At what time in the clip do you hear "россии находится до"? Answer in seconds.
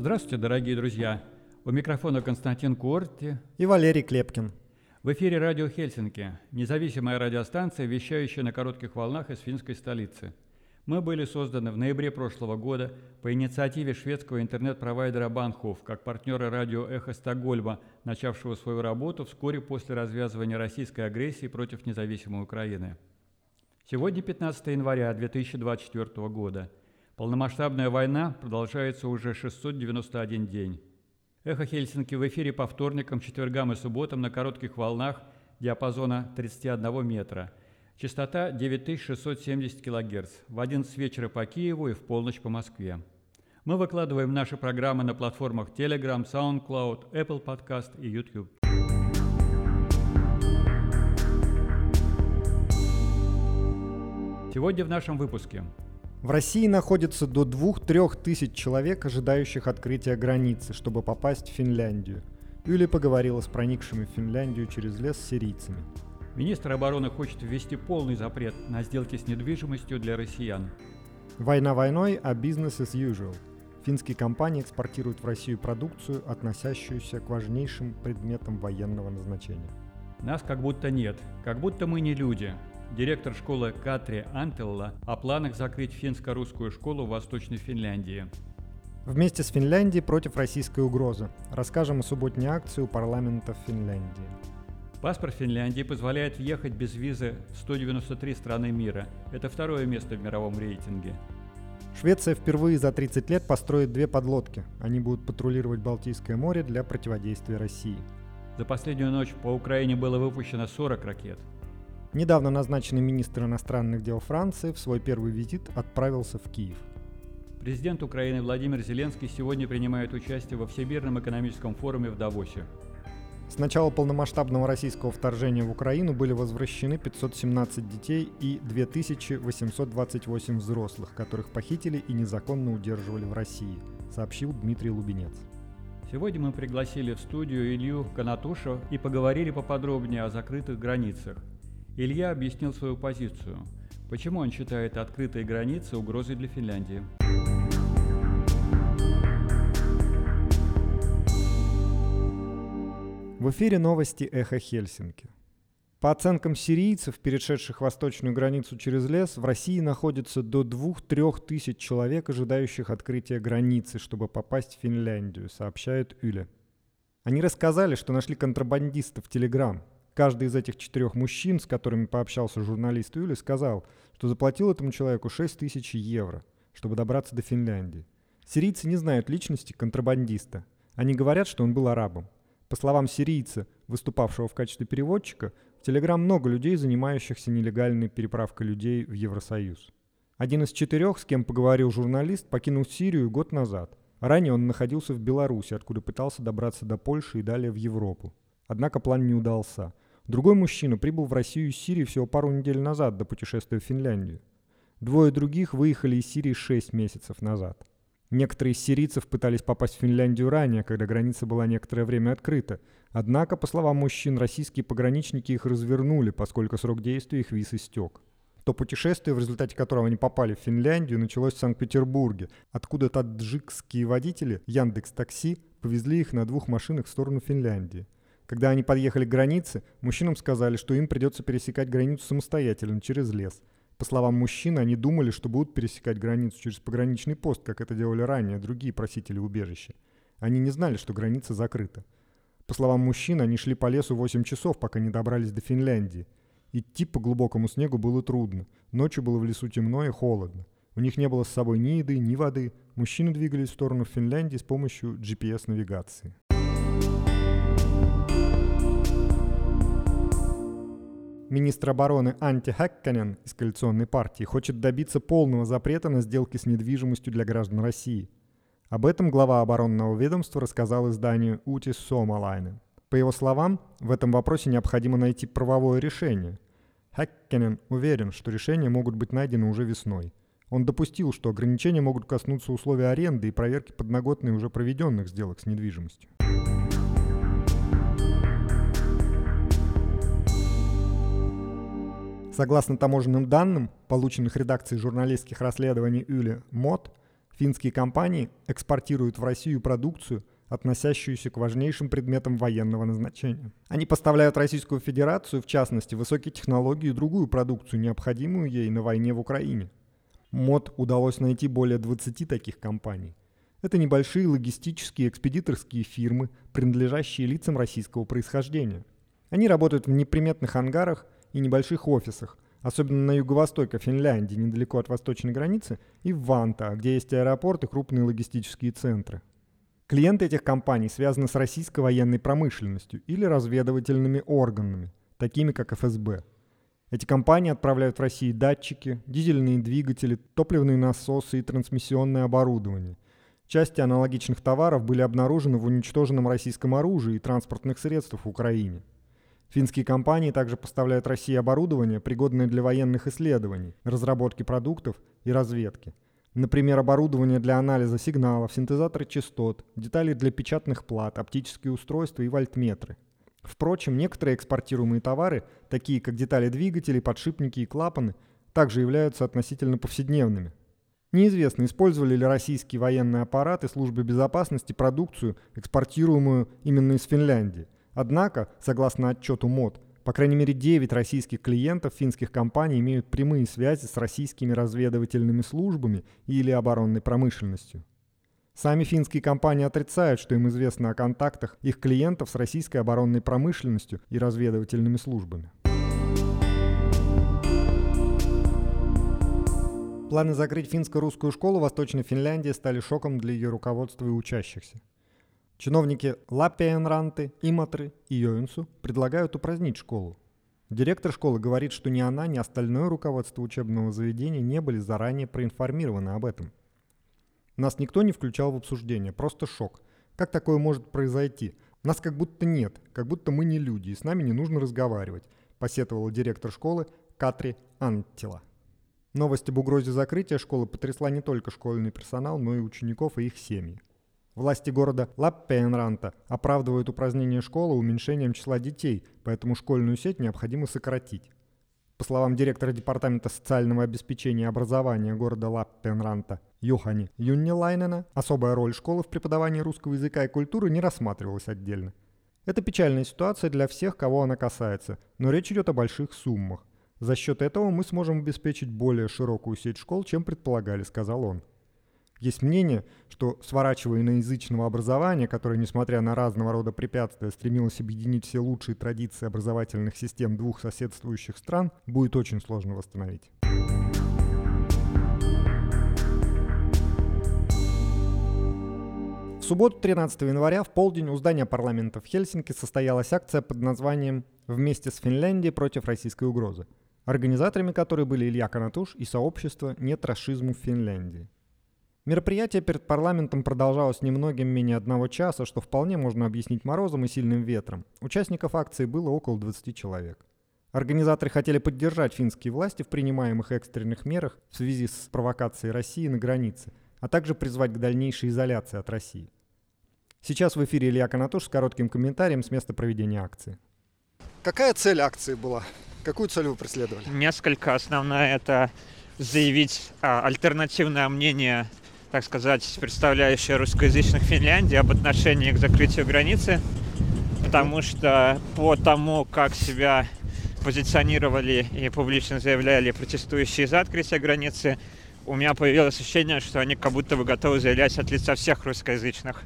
56.30-57.44, 159.44-160.62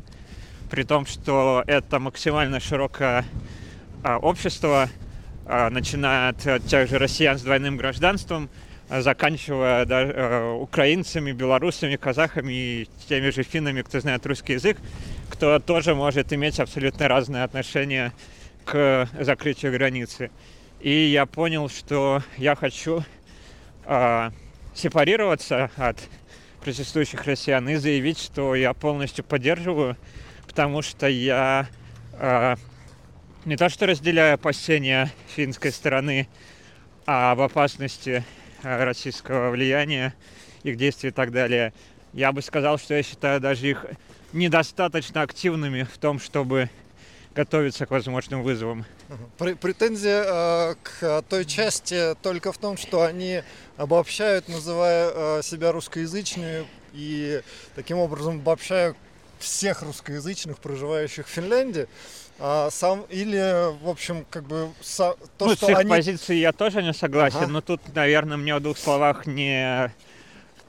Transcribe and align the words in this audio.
При 0.71 0.85
том, 0.85 1.05
что 1.05 1.63
это 1.67 1.99
максимально 1.99 2.61
широкое 2.61 3.27
а, 4.03 4.17
общество, 4.19 4.89
а, 5.47 5.69
начиная 5.69 6.31
от 6.31 6.67
тех 6.67 6.89
же 6.89 6.99
россиян 6.99 7.39
с 7.39 7.43
двойным 7.43 7.77
гражданством, 7.77 8.49
заканчивая 8.89 9.85
даже, 9.85 10.13
э, 10.13 10.53
украинцами, 10.53 11.33
белорусами, 11.33 11.97
казахами 11.97 12.53
и 12.53 12.89
теми 13.09 13.31
же 13.31 13.43
финнами, 13.43 13.83
кто 13.83 14.01
знает 14.01 14.27
русский 14.27 14.55
язык, 14.55 14.77
кто 15.31 15.59
тоже 15.59 15.95
может 15.95 16.33
иметь 16.33 16.61
абсолютно 16.61 17.09
разные 17.09 17.45
отношения 17.45 18.13
к 18.65 19.09
закрытию 19.19 19.73
границы. 19.73 20.31
И 20.81 20.91
я 20.91 21.27
понял, 21.27 21.69
что 21.69 22.23
я 22.37 22.55
хочу 22.55 23.05
э, 23.87 24.31
сепарироваться 24.75 25.71
от 25.77 25.99
протестующих 26.63 27.25
россиян 27.25 27.67
и 27.69 27.77
заявить, 27.77 28.19
что 28.19 28.55
я 28.55 28.73
полностью 28.75 29.25
поддерживаю, 29.25 29.97
потому 30.47 30.83
что 30.83 31.09
я 31.09 31.69
э, 32.13 32.57
не 33.45 33.57
то 33.57 33.69
что 33.69 33.87
разделяю 33.87 34.35
опасения 34.35 35.11
финской 35.35 35.73
стороны 35.73 36.29
об 37.07 37.41
опасности 37.41 38.25
э, 38.27 38.44
российского 38.65 39.51
влияния, 39.51 40.15
их 40.63 40.77
действий 40.77 41.11
и 41.11 41.13
так 41.13 41.31
далее, 41.31 41.73
я 42.13 42.33
бы 42.33 42.43
сказал, 42.43 42.79
что 42.79 42.95
я 42.95 43.03
считаю 43.03 43.41
даже 43.41 43.69
их 43.69 43.85
недостаточно 44.33 45.23
активными 45.23 45.83
в 45.83 45.99
том, 45.99 46.19
чтобы 46.19 46.71
готовиться 47.35 47.87
к 47.87 47.91
возможным 47.91 48.43
вызовам. 48.43 48.85
Претензия 49.39 50.25
э, 50.25 50.75
к 50.83 51.23
той 51.29 51.45
части 51.45 52.15
только 52.23 52.53
в 52.53 52.59
том, 52.59 52.77
что 52.77 53.03
они 53.03 53.43
обобщают, 53.77 54.49
называя 54.49 55.11
э, 55.13 55.43
себя 55.43 55.73
русскоязычными, 55.73 56.67
и 56.93 57.43
таким 57.75 57.99
образом 57.99 58.37
обобщаю 58.37 58.97
всех 59.41 59.83
русскоязычных, 59.83 60.59
проживающих 60.59 61.27
в 61.27 61.31
Финляндии. 61.31 61.89
А 62.47 62.69
сам 62.71 63.07
или, 63.09 63.73
в 63.83 63.89
общем, 63.89 64.27
как 64.29 64.45
бы 64.45 64.69
со, 64.83 65.15
то, 65.39 65.47
ну, 65.47 65.55
что 65.55 65.65
с 65.65 65.69
их 65.71 65.79
они... 65.79 65.89
позиции 65.89 66.37
я 66.37 66.53
тоже 66.53 66.83
не 66.83 66.93
согласен, 66.93 67.39
ага. 67.39 67.47
но 67.47 67.61
тут, 67.63 67.81
наверное, 67.95 68.37
мне 68.37 68.55
в 68.55 68.61
двух 68.61 68.77
словах 68.77 69.25
не 69.25 69.91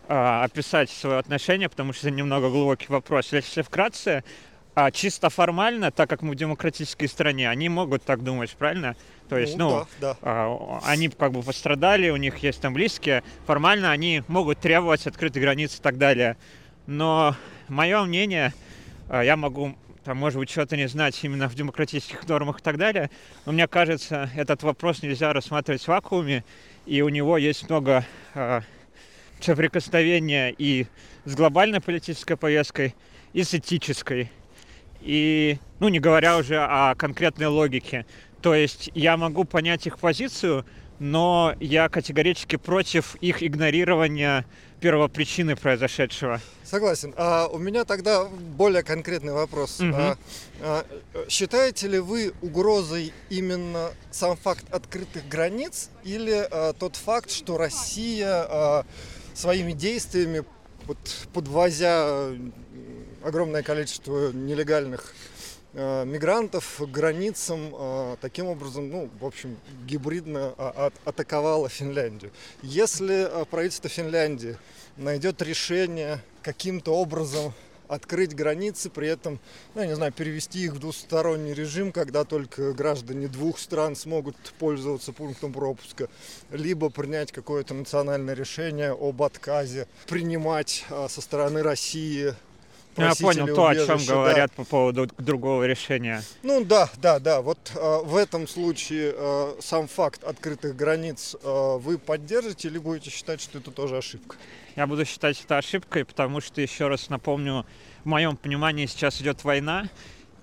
а, 0.08 0.44
описать 0.46 0.89
свое 0.89 1.17
отношение, 1.17 1.67
потому 1.67 1.91
что 1.91 2.08
это 2.08 2.15
немного 2.15 2.50
глубокий 2.50 2.86
вопрос. 2.88 3.34
Если 3.34 3.62
вкратце, 3.62 4.24
а 4.74 4.89
чисто 4.89 5.29
формально, 5.29 5.91
так 5.91 6.10
как 6.10 6.22
мы 6.22 6.32
в 6.32 6.36
демократической 6.36 7.08
стране, 7.08 7.50
они 7.50 7.67
могут 7.67 8.03
так 8.03 8.24
думать, 8.24 8.51
правильно? 8.51 8.96
То 9.27 9.38
есть, 9.38 9.58
ну, 9.58 9.70
ну 9.70 9.88
да, 10.00 10.13
да. 10.13 10.17
А, 10.22 10.79
они 10.86 11.10
как 11.10 11.34
бы 11.34 11.44
пострадали, 11.44 12.10
у 12.10 12.15
них 12.15 12.38
есть 12.38 12.62
там 12.62 12.74
близкие, 12.74 13.22
формально 13.46 13.91
они 13.91 14.24
могут 14.29 14.60
требовать 14.60 15.05
открытых 15.08 15.41
границ 15.41 15.77
и 15.77 15.82
так 15.82 15.98
далее. 15.98 16.38
Но 16.88 17.36
мое 17.67 18.01
мнение, 18.05 18.53
а, 19.10 19.25
я 19.25 19.36
могу 19.36 19.75
там, 20.06 20.18
может 20.18 20.38
быть, 20.38 20.52
что-то 20.52 20.78
не 20.78 20.88
знать 20.88 21.20
именно 21.24 21.50
в 21.50 21.56
демократических 21.56 22.28
нормах 22.28 22.60
и 22.60 22.62
так 22.62 22.78
далее. 22.78 23.10
Но 23.46 23.52
мне 23.52 23.68
кажется, 23.68 24.30
этот 24.36 24.62
вопрос 24.62 25.02
нельзя 25.02 25.34
рассматривать 25.34 25.82
в 25.82 25.88
вакууме, 25.88 26.46
и 26.86 27.02
у 27.02 27.10
него 27.10 27.40
есть 27.40 27.68
много 27.68 28.06
э, 28.36 28.62
соприкосновения 29.42 30.54
и 30.56 30.86
с 31.26 31.36
глобальной 31.36 31.82
политической 31.82 32.38
повесткой, 32.38 32.96
и 33.34 33.44
с 33.44 33.56
этической. 33.56 34.32
И, 35.02 35.58
ну, 35.80 35.90
не 35.90 36.00
говоря 36.00 36.38
уже 36.38 36.60
о 36.60 36.94
конкретной 36.94 37.48
логике. 37.48 38.06
То 38.44 38.54
есть 38.54 38.92
я 38.94 39.18
могу 39.18 39.44
понять 39.44 39.88
их 39.88 39.98
позицию, 39.98 40.68
но 41.00 41.56
я 41.60 41.90
категорически 41.90 42.58
против 42.58 43.16
их 43.16 43.42
игнорирования 43.42 44.46
первопричины 44.79 45.55
произошедшего. 45.55 46.41
Согласен. 46.63 47.13
А 47.17 47.48
у 47.48 47.58
меня 47.58 47.86
тогда 47.86 48.25
более 48.25 48.84
конкретный 48.84 49.34
вопрос. 49.34 49.79
Угу. 49.79 49.94
А, 49.96 50.17
а, 50.62 50.86
считаете 51.29 51.88
ли 51.88 52.00
вы 52.00 52.34
угрозой 52.41 53.13
именно 53.29 53.91
сам 54.12 54.36
факт 54.38 54.65
открытых 54.72 55.27
границ 55.27 55.89
или 56.03 56.48
а, 56.50 56.74
тот 56.74 56.96
факт, 56.96 57.32
что 57.32 57.58
Россия 57.58 58.46
а, 58.48 58.86
своими 59.34 59.74
действиями, 59.74 60.44
вот, 60.86 60.98
подвозя 61.34 62.29
огромное 63.24 63.63
количество 63.63 64.32
нелегальных 64.32 65.13
мигрантов 65.75 66.77
к 66.79 66.86
границам 66.86 67.74
э, 67.74 68.15
таким 68.22 68.48
образом, 68.48 68.89
ну, 68.89 69.10
в 69.20 69.25
общем, 69.25 69.58
гибридно 69.86 70.53
а, 70.58 70.91
атаковала 71.03 71.67
Финляндию. 71.67 72.32
Если 72.62 73.27
э, 73.27 73.46
правительство 73.46 73.89
Финляндии 73.89 74.58
найдет 74.96 75.41
решение 75.41 76.22
каким-то 76.44 76.96
образом 76.96 77.53
открыть 77.88 78.34
границы, 78.34 78.89
при 78.89 79.10
этом, 79.10 79.39
ну, 79.75 79.82
я 79.82 79.88
не 79.88 79.96
знаю, 79.96 80.13
перевести 80.13 80.63
их 80.63 80.74
в 80.74 80.79
двусторонний 80.79 81.53
режим, 81.53 81.91
когда 81.91 82.24
только 82.24 82.74
граждане 82.74 83.27
двух 83.27 83.60
стран 83.60 83.96
смогут 83.96 84.36
пользоваться 84.58 85.12
пунктом 85.12 85.51
пропуска, 85.53 86.08
либо 86.51 86.89
принять 86.89 87.32
какое-то 87.32 87.74
национальное 87.74 88.34
решение 88.34 88.91
об 88.91 89.22
отказе 89.22 89.88
принимать 90.08 90.86
со 90.89 91.22
стороны 91.22 91.62
России 91.62 92.34
я 92.98 93.14
понял 93.16 93.48
то, 93.48 93.68
о 93.68 93.75
чем 93.75 93.98
говорят 94.06 94.52
да. 94.52 94.64
по 94.64 94.64
поводу 94.64 95.08
другого 95.18 95.66
решения. 95.66 96.24
Ну 96.44 96.64
да, 96.64 96.90
да, 96.98 97.20
да. 97.20 97.42
Вот 97.42 97.72
э, 97.75 98.00
в 98.04 98.16
этом 98.16 98.48
случае 98.48 99.14
э, 99.16 99.56
сам 99.60 99.88
факт 99.88 100.24
открытых 100.24 100.75
границ 100.75 101.36
э, 101.42 101.78
вы 101.80 101.98
поддержите 101.98 102.68
или 102.68 102.78
будете 102.78 103.10
считать, 103.10 103.42
что 103.42 103.58
это 103.58 103.72
тоже 103.72 103.98
ошибка? 103.98 104.38
Я 104.75 104.88
буду 104.88 105.06
считать 105.06 105.42
это 105.44 105.58
ошибкой, 105.58 106.06
потому 106.06 106.42
что, 106.42 106.62
еще 106.62 106.88
раз 106.88 107.10
напомню, 107.10 107.66
в 108.04 108.08
моем 108.08 108.36
понимании 108.36 108.86
сейчас 108.86 109.22
идет 109.22 109.44
война, 109.44 109.90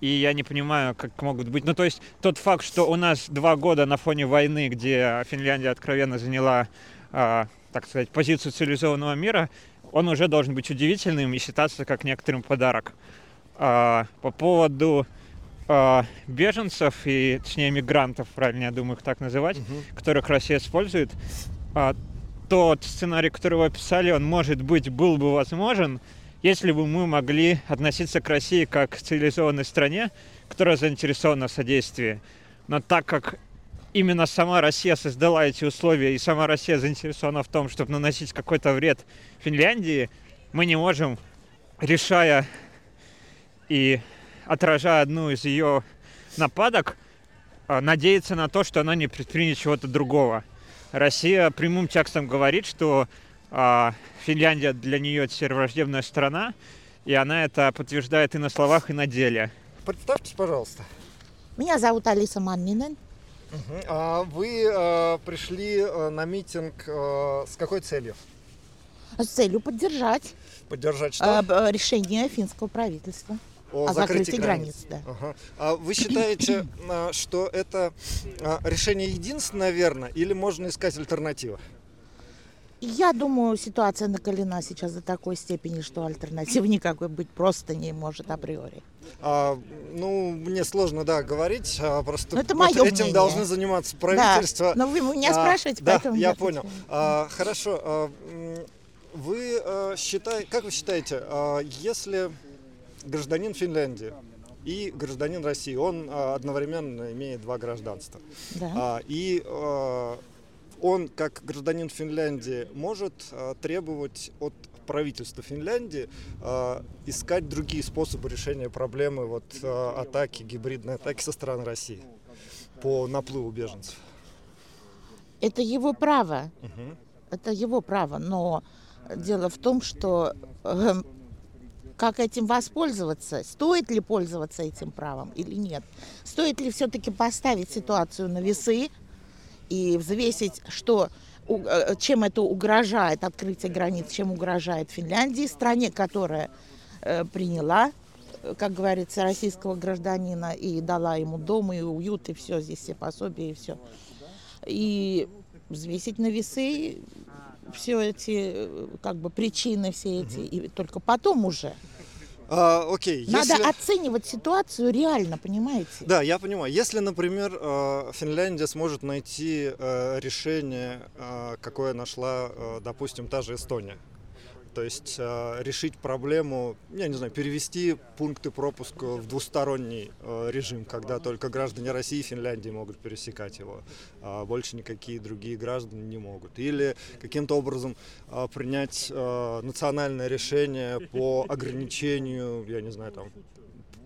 и 0.00 0.08
я 0.08 0.32
не 0.32 0.42
понимаю, 0.42 0.94
как 0.94 1.20
могут 1.22 1.48
быть... 1.48 1.64
Ну, 1.64 1.74
то 1.74 1.84
есть 1.84 2.02
тот 2.20 2.36
факт, 2.36 2.64
что 2.64 2.90
у 2.90 2.96
нас 2.96 3.26
два 3.28 3.56
года 3.56 3.86
на 3.86 3.96
фоне 3.96 4.26
войны, 4.26 4.68
где 4.68 5.22
Финляндия 5.30 5.70
откровенно 5.70 6.18
заняла, 6.18 6.68
э, 7.12 7.44
так 7.72 7.86
сказать, 7.86 8.08
позицию 8.10 8.52
цивилизованного 8.52 9.14
мира, 9.14 9.48
он 9.92 10.08
уже 10.08 10.26
должен 10.26 10.54
быть 10.54 10.70
удивительным 10.70 11.32
и 11.34 11.38
считаться 11.38 11.84
как 11.84 12.02
некоторым 12.04 12.42
подарок. 12.42 12.94
А, 13.56 14.06
по 14.22 14.30
поводу 14.30 15.06
а, 15.68 16.04
беженцев 16.26 16.94
и, 17.04 17.38
точнее, 17.42 17.70
мигрантов, 17.70 18.26
правильно 18.34 18.64
я 18.64 18.70
думаю, 18.70 18.96
их 18.96 19.02
так 19.02 19.20
называть, 19.20 19.58
угу. 19.58 19.82
которых 19.94 20.28
Россия 20.28 20.56
использует, 20.56 21.10
а, 21.74 21.94
тот 22.48 22.84
сценарий, 22.84 23.30
который 23.30 23.58
вы 23.58 23.66
описали, 23.66 24.10
он, 24.10 24.24
может 24.24 24.60
быть, 24.62 24.88
был 24.88 25.18
бы 25.18 25.32
возможен, 25.32 26.00
если 26.42 26.72
бы 26.72 26.86
мы 26.86 27.06
могли 27.06 27.60
относиться 27.68 28.20
к 28.20 28.28
России 28.28 28.64
как 28.64 28.90
к 28.90 28.96
цивилизованной 28.96 29.64
стране, 29.64 30.10
которая 30.48 30.76
заинтересована 30.76 31.48
в 31.48 31.52
содействии. 31.52 32.20
Но 32.66 32.80
так 32.80 33.06
как 33.06 33.38
именно 33.92 34.26
сама 34.26 34.60
Россия 34.60 34.96
создала 34.96 35.46
эти 35.46 35.64
условия, 35.64 36.14
и 36.14 36.18
сама 36.18 36.46
Россия 36.46 36.78
заинтересована 36.78 37.42
в 37.42 37.48
том, 37.48 37.68
чтобы 37.68 37.92
наносить 37.92 38.32
какой-то 38.32 38.72
вред 38.72 39.04
Финляндии, 39.40 40.10
мы 40.52 40.66
не 40.66 40.76
можем, 40.76 41.18
решая 41.80 42.46
и 43.68 44.00
отражая 44.46 45.02
одну 45.02 45.30
из 45.30 45.44
ее 45.44 45.82
нападок, 46.36 46.96
а, 47.68 47.80
надеяться 47.80 48.34
на 48.34 48.48
то, 48.48 48.64
что 48.64 48.80
она 48.80 48.94
не 48.94 49.08
предпримет 49.08 49.58
чего-то 49.58 49.88
другого. 49.88 50.44
Россия 50.92 51.50
прямым 51.50 51.88
текстом 51.88 52.26
говорит, 52.26 52.66
что 52.66 53.08
а, 53.50 53.94
Финляндия 54.24 54.72
для 54.72 54.98
нее 54.98 55.26
теперь 55.28 55.54
враждебная 55.54 56.02
страна, 56.02 56.54
и 57.04 57.14
она 57.14 57.44
это 57.44 57.72
подтверждает 57.72 58.34
и 58.34 58.38
на 58.38 58.48
словах, 58.48 58.90
и 58.90 58.92
на 58.92 59.06
деле. 59.06 59.50
Представьтесь, 59.84 60.32
пожалуйста. 60.32 60.84
Меня 61.56 61.78
зовут 61.78 62.06
Алиса 62.06 62.40
Маннинен. 62.40 62.96
А 63.86 64.22
вы 64.24 64.64
э, 64.64 65.18
пришли 65.24 65.78
э, 65.78 66.08
на 66.08 66.24
митинг 66.24 66.84
э, 66.86 67.44
с 67.46 67.56
какой 67.56 67.80
целью? 67.80 68.14
С 69.18 69.26
целью 69.26 69.60
поддержать. 69.60 70.34
Поддержать 70.68 71.14
что? 71.14 71.68
Решение 71.70 72.28
финского 72.28 72.68
правительства. 72.68 73.36
О, 73.72 73.88
о 73.88 73.94
закрытии 73.94 74.36
границ. 74.36 74.84
границ 74.86 75.04
да. 75.06 75.10
ага. 75.10 75.36
А 75.58 75.76
вы 75.76 75.94
считаете, 75.94 76.66
что 77.12 77.46
это 77.46 77.92
решение 78.64 79.08
единственное 79.08 79.70
верно, 79.70 80.06
или 80.06 80.34
можно 80.34 80.66
искать 80.66 80.96
альтернативу? 80.98 81.58
Я 82.84 83.12
думаю, 83.12 83.56
ситуация 83.56 84.08
накалена 84.08 84.60
сейчас 84.60 84.92
до 84.92 85.02
такой 85.02 85.36
степени, 85.36 85.82
что 85.82 86.04
альтернативы 86.04 86.66
никакой 86.68 87.06
быть 87.06 87.28
просто 87.28 87.76
не 87.76 87.92
может 87.92 88.28
априори. 88.28 88.82
А, 89.20 89.56
ну, 89.92 90.30
мне 90.32 90.64
сложно, 90.64 91.04
да, 91.04 91.22
говорить, 91.22 91.78
а 91.80 92.02
просто 92.02 92.36
это 92.36 92.56
вот 92.56 92.70
этим 92.70 92.82
мнение. 92.82 93.12
должны 93.12 93.44
заниматься 93.44 93.96
правительство. 93.96 94.74
Да, 94.74 94.84
но 94.84 94.90
вы 94.90 95.00
меня 95.00 95.30
а, 95.30 95.34
спрашиваете, 95.34 95.84
да, 95.84 95.92
поэтому... 95.92 96.16
я 96.16 96.34
понял. 96.34 96.64
А, 96.88 97.28
хорошо, 97.30 97.80
а, 97.80 98.10
вы 99.14 99.60
а, 99.64 99.94
считаете, 99.96 100.48
как 100.50 100.64
вы 100.64 100.72
считаете, 100.72 101.22
а, 101.22 101.60
если 101.60 102.32
гражданин 103.04 103.54
Финляндии 103.54 104.12
и 104.64 104.90
гражданин 104.90 105.44
России, 105.44 105.76
он 105.76 106.08
а, 106.10 106.34
одновременно 106.34 107.12
имеет 107.12 107.42
два 107.42 107.58
гражданства, 107.58 108.20
да. 108.56 108.72
а, 108.74 109.00
и 109.06 109.40
а, 109.46 110.18
он, 110.82 111.08
как 111.08 111.42
гражданин 111.44 111.88
Финляндии, 111.88 112.68
может 112.74 113.14
э, 113.30 113.54
требовать 113.62 114.32
от 114.40 114.52
правительства 114.86 115.42
Финляндии 115.42 116.10
э, 116.42 116.82
искать 117.06 117.48
другие 117.48 117.82
способы 117.84 118.28
решения 118.28 118.68
проблемы 118.68 119.26
вот, 119.26 119.44
э, 119.62 119.92
атаки, 119.96 120.42
гибридной 120.42 120.96
атаки 120.96 121.22
со 121.22 121.32
стороны 121.32 121.64
России 121.64 122.02
по 122.82 123.06
наплыву 123.06 123.50
беженцев. 123.52 123.96
Это 125.40 125.62
его 125.62 125.92
право. 125.92 126.50
Угу. 126.62 126.96
Это 127.30 127.50
его 127.52 127.80
право. 127.80 128.18
Но 128.18 128.64
дело 129.16 129.48
в 129.48 129.58
том, 129.58 129.82
что 129.82 130.34
э, 130.64 130.94
как 131.96 132.18
этим 132.18 132.46
воспользоваться, 132.46 133.44
стоит 133.44 133.88
ли 133.88 134.00
пользоваться 134.00 134.64
этим 134.64 134.90
правом 134.90 135.30
или 135.36 135.54
нет. 135.54 135.84
Стоит 136.24 136.60
ли 136.60 136.72
все-таки 136.72 137.12
поставить 137.12 137.70
ситуацию 137.70 138.28
на 138.28 138.40
весы, 138.40 138.90
и 139.68 139.96
взвесить, 139.96 140.62
что 140.68 141.08
э, 141.48 141.94
чем 141.98 142.24
это 142.24 142.42
угрожает 142.42 143.24
открытие 143.24 143.72
границ, 143.72 144.10
чем 144.10 144.32
угрожает 144.32 144.90
Финляндии, 144.90 145.46
стране, 145.46 145.90
которая 145.90 146.50
э, 147.00 147.24
приняла, 147.24 147.92
э, 148.42 148.54
как 148.56 148.74
говорится, 148.74 149.22
российского 149.22 149.74
гражданина 149.74 150.52
и 150.52 150.80
дала 150.80 151.16
ему 151.16 151.38
дом 151.38 151.72
и 151.72 151.80
уют, 151.80 152.28
и 152.28 152.34
все, 152.34 152.60
здесь 152.60 152.80
все 152.80 152.94
пособия, 152.94 153.50
и 153.50 153.54
все. 153.54 153.78
И 154.66 155.28
взвесить 155.68 156.18
на 156.18 156.30
весы 156.30 156.98
все 157.72 158.00
эти 158.00 158.68
как 159.02 159.16
бы 159.16 159.30
причины, 159.30 159.92
все 159.92 160.20
эти, 160.20 160.40
и 160.40 160.68
только 160.68 161.00
потом 161.00 161.44
уже 161.44 161.74
а, 162.54 162.86
окей. 162.92 163.24
Надо 163.28 163.54
если... 163.54 163.62
оценивать 163.62 164.26
ситуацию 164.26 164.92
реально, 164.92 165.38
понимаете? 165.38 165.88
Да, 166.00 166.20
я 166.20 166.38
понимаю. 166.38 166.70
Если, 166.70 166.98
например, 166.98 167.58
э, 167.58 168.12
Финляндия 168.12 168.66
сможет 168.66 169.02
найти 169.02 169.72
э, 169.72 170.20
решение, 170.20 171.00
э, 171.16 171.56
какое 171.62 171.94
нашла, 171.94 172.50
допустим, 172.84 173.28
та 173.28 173.40
же 173.40 173.54
Эстония, 173.54 173.96
То 174.74 174.82
есть 174.82 175.16
э, 175.18 175.62
решить 175.62 175.96
проблему, 175.98 176.76
я 176.92 177.08
не 177.08 177.14
знаю, 177.14 177.30
перевести 177.30 177.96
пункты 178.16 178.50
пропуска 178.50 179.16
в 179.16 179.26
двусторонний 179.26 180.10
э, 180.20 180.50
режим, 180.50 180.86
когда 180.86 181.18
только 181.18 181.50
граждане 181.50 181.92
России 181.92 182.20
и 182.20 182.22
Финляндии 182.22 182.70
могут 182.70 182.96
пересекать 182.98 183.58
его, 183.58 183.82
а 184.22 184.46
больше 184.46 184.76
никакие 184.76 185.20
другие 185.20 185.58
граждане 185.58 186.02
не 186.02 186.16
могут. 186.16 186.58
Или 186.58 186.96
каким-то 187.20 187.56
образом 187.56 187.96
э, 188.28 188.48
принять 188.52 189.10
национальное 189.10 190.28
решение 190.28 191.00
по 191.00 191.44
ограничению, 191.48 192.64
я 192.66 192.80
не 192.80 192.90
знаю, 192.90 193.12
там 193.12 193.30